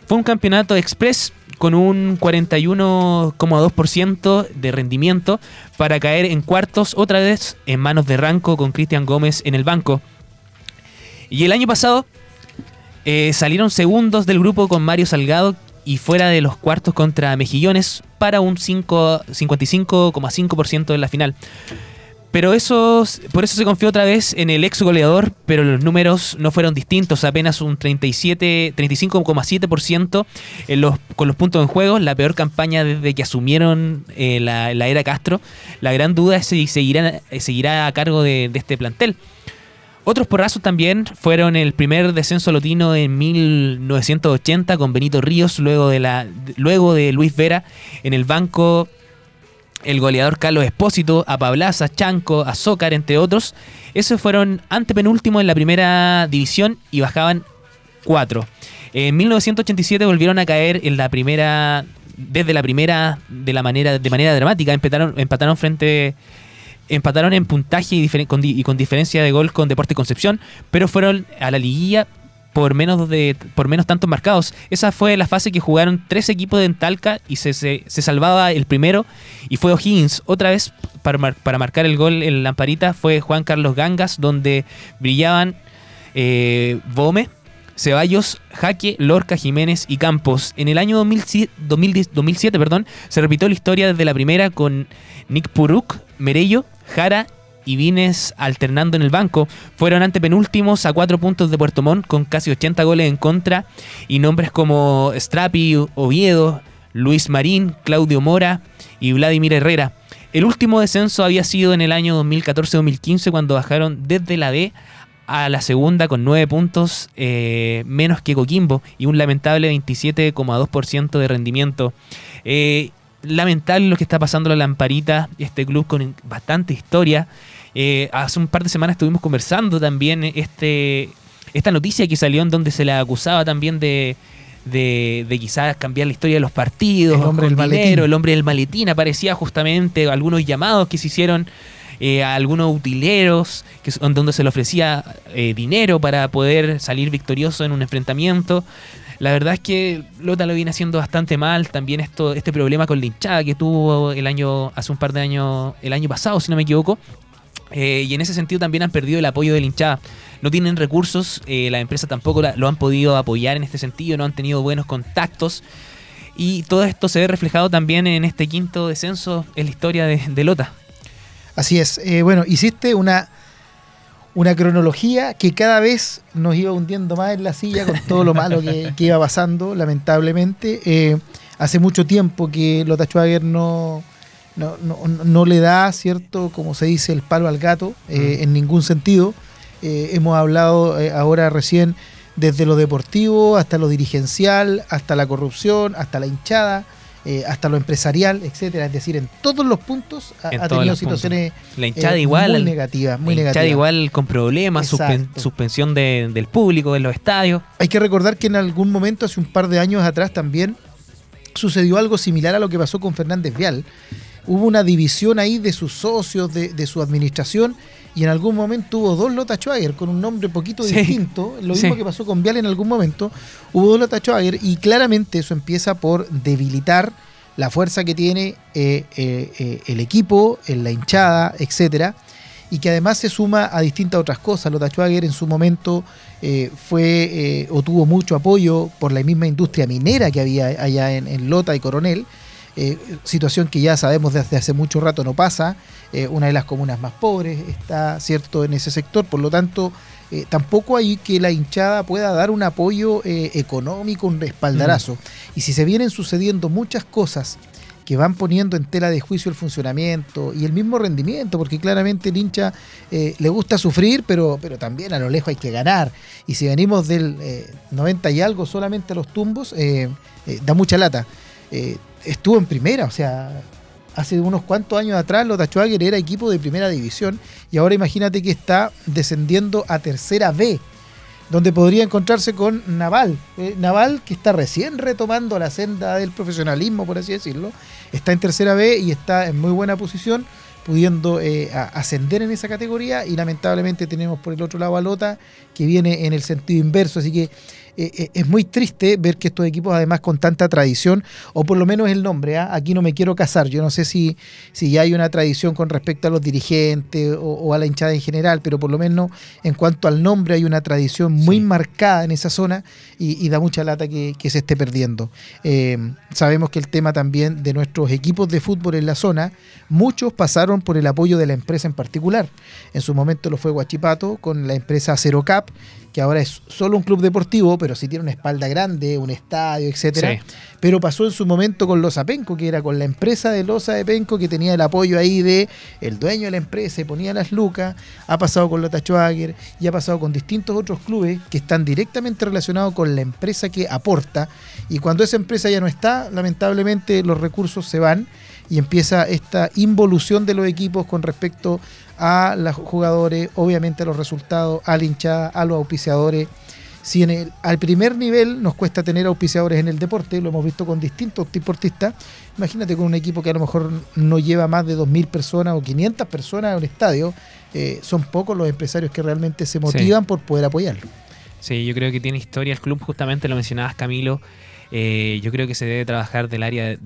[0.07, 5.39] fue un campeonato express con un 41,2% de rendimiento
[5.77, 9.63] para caer en cuartos otra vez en manos de Ranco con Cristian Gómez en el
[9.63, 10.01] banco.
[11.29, 12.07] Y el año pasado
[13.05, 15.55] eh, salieron segundos del grupo con Mario Salgado
[15.85, 21.35] y fuera de los cuartos contra Mejillones para un 5 55,5% en la final.
[22.31, 26.37] Pero eso, por eso se confió otra vez en el ex goleador, pero los números
[26.39, 30.27] no fueron distintos, apenas un 37, 35,7%
[30.69, 34.71] en los, con los puntos en juego, la peor campaña desde que asumieron eh, la,
[34.71, 35.41] era Castro.
[35.81, 39.17] La gran duda es si seguirá, seguirá a cargo de, de este plantel.
[40.05, 46.01] Otros porrazos también fueron el primer descenso lotino en 1980 con Benito Ríos, luego de,
[46.01, 46.27] la,
[46.57, 47.65] luego de Luis Vera
[48.03, 48.89] en el banco
[49.85, 53.55] el goleador Carlos Espósito, a Pablaza, Chanco, Azócar, entre otros.
[53.95, 57.45] Esos fueron antepenúltimos en la primera división y bajaban
[58.05, 58.47] cuatro.
[58.93, 61.85] En 1987 volvieron a caer en la primera,
[62.17, 64.73] desde la primera de la manera de manera dramática.
[64.73, 66.15] Empataron, empataron frente
[66.89, 71.59] empataron en puntaje y con diferencia de gol con Deporte Concepción, pero fueron a la
[71.59, 72.09] liguilla
[72.53, 74.55] por menos de por menos tantos marcados.
[74.71, 78.53] Esa fue la fase que jugaron tres equipos de Talca y se, se, se salvaba
[78.53, 79.07] el primero
[79.49, 80.23] y fue O'Higgins.
[80.27, 80.73] Otra vez
[81.03, 84.65] para, para marcar el gol en Lamparita fue Juan Carlos Gangas, donde
[84.99, 85.57] brillaban
[86.15, 87.29] eh, Bome,
[87.77, 90.53] Ceballos, Jaque, Lorca, Jiménez y Campos.
[90.57, 94.89] En el año 2007, 2010 2007 perdón, se repitió la historia desde la primera con
[95.29, 97.27] Nick Puruk, Merello, Jara
[97.71, 99.47] y Vines alternando en el banco.
[99.77, 103.65] Fueron antepenúltimos a cuatro puntos de Puerto Montt con casi 80 goles en contra
[104.09, 106.63] y nombres como Strapi, Oviedo,
[106.93, 108.61] Luis Marín, Claudio Mora
[108.99, 109.93] y Vladimir Herrera.
[110.33, 114.73] El último descenso había sido en el año 2014-2015 cuando bajaron desde la B
[115.29, 121.29] a la segunda con 9 puntos eh, menos que Coquimbo y un lamentable 27,2% de
[121.29, 121.93] rendimiento.
[122.45, 122.91] Eh,
[123.23, 127.29] lamentable lo que está pasando la Lamparita, este club con bastante historia.
[127.75, 131.09] Eh, hace un par de semanas estuvimos conversando también este,
[131.55, 134.17] esta noticia que salió en donde se le acusaba también de,
[134.65, 137.83] de, de quizás cambiar la historia de los partidos, El hombre del maletín.
[137.85, 141.47] dinero, el hombre del maletín aparecía justamente algunos llamados que se hicieron
[142.01, 145.05] eh, a algunos utileros que, son- donde se le ofrecía
[145.35, 148.65] eh, dinero para poder salir victorioso en un enfrentamiento.
[149.19, 151.69] La verdad es que Lota lo viene haciendo bastante mal.
[151.69, 155.21] También esto, este problema con la hinchada que tuvo el año, hace un par de
[155.21, 156.99] años, el año pasado, si no me equivoco.
[157.73, 160.01] Eh, y en ese sentido también han perdido el apoyo de hinchada.
[160.43, 164.25] No tienen recursos, eh, las empresas tampoco lo han podido apoyar en este sentido, no
[164.25, 165.63] han tenido buenos contactos.
[166.37, 170.23] Y todo esto se ve reflejado también en este quinto descenso en la historia de,
[170.29, 170.73] de Lota.
[171.57, 171.99] Así es.
[171.99, 173.29] Eh, bueno, hiciste una,
[174.35, 178.33] una cronología que cada vez nos iba hundiendo más en la silla con todo lo
[178.33, 180.81] malo que, que iba pasando, lamentablemente.
[180.87, 181.19] Eh,
[181.59, 184.03] hace mucho tiempo que Lota Schwager no,
[184.57, 186.51] no, no- no le da, ¿cierto?
[186.55, 189.35] Como se dice, el palo al gato eh, en ningún sentido.
[189.83, 191.95] Eh, hemos hablado eh, ahora recién
[192.37, 196.85] desde lo deportivo hasta lo dirigencial, hasta la corrupción, hasta la hinchada,
[197.47, 198.87] hasta lo empresarial, etcétera.
[198.87, 200.99] Es decir, en todos los puntos ha, tenido puntos.
[200.99, 202.53] situaciones La hinchada igual.
[202.53, 207.15] muy negativas, muy la hinchada igual con problemas, suspen- suspensión de- del público en los
[207.15, 207.61] estadios.
[207.79, 210.77] Hay que recordar que en algún momento, hace un par de años atrás también,
[211.55, 213.85] sucedió algo similar a lo que pasó con Fernández Vial.
[214.47, 217.77] Hubo una división ahí de sus socios, de, de su administración,
[218.15, 220.95] y en algún momento hubo dos Lota Schwager con un nombre poquito Sí.
[220.95, 221.57] distinto.
[221.63, 221.99] Lo mismo Sí.
[221.99, 223.31] que pasó con Vial en algún momento.
[223.73, 227.13] Hubo dos Lota Schwager, y claramente eso empieza por debilitar
[227.57, 232.15] la fuerza que tiene eh, eh, eh, el equipo, en la hinchada, etcétera
[232.73, 234.71] y que además se suma a distintas otras cosas.
[234.73, 236.05] Lota Schwager en su momento
[236.41, 241.27] eh, fue o tuvo mucho apoyo por la misma industria minera que había allá en,
[241.27, 242.27] en Lota y Coronel,
[242.77, 245.77] eh, situación que ya sabemos desde hace mucho rato no pasa.
[246.13, 249.93] Eh, una de las comunas más pobres está cierto en ese sector, por lo tanto
[250.31, 255.17] eh, tampoco hay que la hinchada pueda dar un apoyo económico, un respaldarazo.
[255.55, 257.59] Y si se vienen sucediendo muchas cosas
[258.11, 262.31] que van poniendo en tela de juicio el funcionamiento y el mismo rendimiento, porque claramente
[262.31, 262.73] el hincha
[263.13, 266.11] eh, le gusta sufrir, pero, pero también a lo lejos hay que ganar.
[266.49, 270.09] Y si venimos del eh, 90 y algo solamente a los tumbos, eh,
[270.65, 271.25] da mucha lata.
[272.25, 273.63] Estuvo en primera, o sea,
[274.15, 277.39] hace unos cuantos años atrás Lota Schwager era equipo de primera división
[277.71, 280.81] y ahora imagínate que está descendiendo a tercera B
[281.51, 283.37] donde podría encontrarse con Naval.
[283.59, 287.73] Eh, Naval, que está recién retomando la senda del profesionalismo, por así decirlo,
[288.13, 290.47] está en tercera B y está en muy buena posición,
[290.87, 293.27] pudiendo eh, ascender en esa categoría.
[293.27, 295.39] Y lamentablemente tenemos por el otro lado a Lota,
[295.75, 297.19] que viene en el sentido inverso.
[297.19, 297.51] Así que
[297.97, 301.77] eh, eh, es muy triste ver que estos equipos, además con tanta tradición, o por
[301.79, 302.69] lo menos el nombre, ¿ah?
[302.73, 304.37] aquí no me quiero casar, yo no sé si,
[304.73, 308.13] si ya hay una tradición con respecto a los dirigentes o, o a la hinchada
[308.15, 309.31] en general, pero por lo menos
[309.63, 311.61] en cuanto al nombre hay una tradición muy Sí.
[311.61, 312.85] marcada en esa zona
[313.19, 315.31] y, y da mucha lata que, que se esté perdiendo.
[315.65, 315.99] Eh,
[316.33, 319.53] sabemos que el tema también de nuestros equipos de fútbol en la zona,
[319.89, 322.49] muchos pasaron por el apoyo de la empresa en particular.
[322.95, 325.71] En su momento lo fue Guachipato con la empresa Cero Cap,
[326.13, 329.89] que ahora es solo un club deportivo, pero sí tiene una espalda grande, un estadio,
[329.89, 330.33] etcétera.
[330.33, 330.55] Sí.
[330.81, 333.93] Pero pasó en su momento con Losa Penco, que era con la empresa de Losa
[333.93, 335.69] de Penco, que tenía el apoyo ahí de
[336.01, 337.95] el dueño de la empresa y ponía las lucas.
[338.27, 342.45] Ha pasado con Lota Schwager y ha pasado con distintos otros clubes que están directamente
[342.45, 344.49] relacionados con la empresa que aporta.
[344.89, 348.27] Y cuando esa empresa ya no está, lamentablemente los recursos se van
[348.71, 351.81] y empieza esta involución de los equipos con respecto
[352.21, 356.49] a los jugadores, obviamente a los resultados, a la hinchada, a los auspiciadores.
[357.03, 360.63] Si en el, al primer nivel nos cuesta tener auspiciadores en el deporte, lo hemos
[360.63, 362.13] visto con distintos deportistas,
[362.59, 365.81] imagínate con un equipo que a lo mejor no lleva más de 2.000 personas o
[365.81, 367.33] 500 personas a un estadio,
[367.73, 371.09] eh, son pocos los empresarios que realmente se motivan por poder apoyarlo.
[371.61, 374.43] Sí, yo creo que tiene historia el club, justamente lo mencionabas Camilo.
[374.93, 376.97] Eh, yo creo que se debe trabajar del área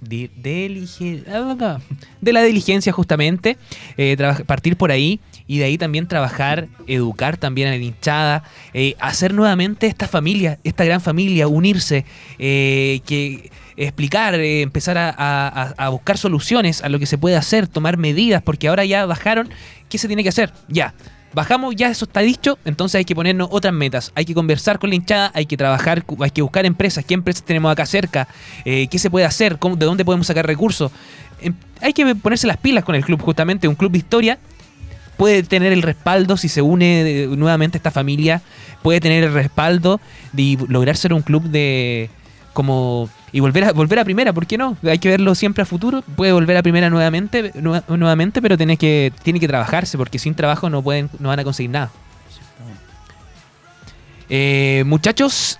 [0.00, 1.78] de, deligi- ah,
[2.20, 3.56] de la diligencia justamente,
[3.96, 4.16] eh,
[4.46, 9.34] partir por ahí y de ahí también trabajar, educar también a la hinchada, eh, hacer
[9.34, 12.04] nuevamente esta familia, esta gran familia, unirse,
[12.38, 17.36] eh, que explicar, eh, empezar a, a- a buscar soluciones a lo que se puede
[17.36, 19.48] hacer, tomar medidas, porque ahora ya bajaron,
[19.88, 20.52] ¿qué se tiene que hacer?
[20.68, 20.94] Ya,
[21.36, 24.10] bajamos, ya eso está dicho, entonces hay que ponernos otras metas.
[24.14, 27.42] Hay que conversar con la hinchada, hay que trabajar, hay que buscar empresas, qué empresas
[27.44, 28.26] tenemos acá cerca,
[28.64, 30.90] eh, qué se puede hacer, cómo- de dónde podemos sacar recursos.
[31.42, 34.38] Em, hay que ponerse las pilas con el club, justamente, un club de historia
[35.18, 38.40] puede tener el respaldo si se une eh, nuevamente esta familia,
[38.82, 40.00] puede tener el respaldo
[40.32, 42.08] de lograr ser un club de
[42.54, 44.78] como y volver a volver a primera, ¿por qué no?
[44.82, 48.78] Hay que verlo siempre a futuro, puede volver a primera nuevamente, nue- nuevamente, pero tiene
[48.78, 51.90] que tiene que trabajarse porque sin trabajo no pueden no van a conseguir nada.
[54.30, 55.58] Eh, muchachos,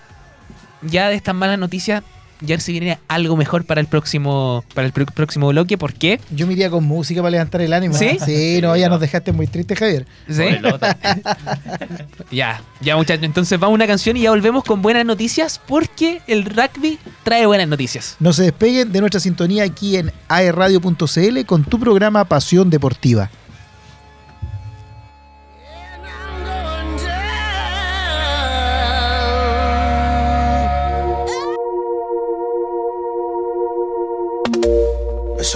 [0.81, 2.03] ya de estas malas noticias
[2.41, 6.21] ya se viene algo mejor para el próximo para el pr- próximo bloque, ¿por qué?
[6.31, 7.95] Yo me iría con música para levantar el ánimo.
[7.95, 8.19] ¿Sí?
[8.25, 10.07] Sí, no, ya nos dejaste muy triste, Javier.
[10.29, 10.43] ¿Sí?
[12.31, 16.21] Ya, ya muchachos, entonces vamos a una canción y ya volvemos con buenas noticias porque
[16.27, 18.17] el rugby trae buenas noticias.
[18.19, 23.31] No se despeguen de nuestra sintonía aquí en aerradio.cl con tu programa Pasión Deportiva.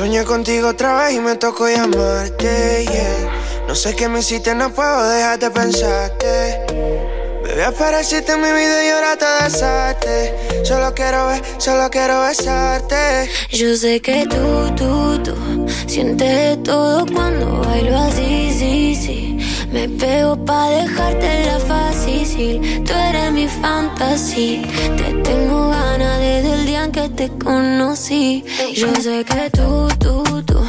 [0.00, 2.86] Soñé contigo otra vez y me tocó llamarte.
[3.68, 6.64] No sé qué me hiciste, no puedo dejar de pensarte.
[7.44, 10.64] Bebé, apareciste en mi vida y ahora te desaste.
[10.64, 13.28] Solo quiero ver, solo quiero besarte.
[13.50, 19.29] Yo sé que tú, tú, tú sientes todo cuando bailo así, sí, sí.
[19.72, 22.84] Me pego pa' dejarte la fácil.
[22.84, 24.62] Tú eres mi fantasía.
[24.96, 28.44] Te tengo ganas desde el día en que te conocí.
[28.74, 30.60] Yo sé que tú, tú, tú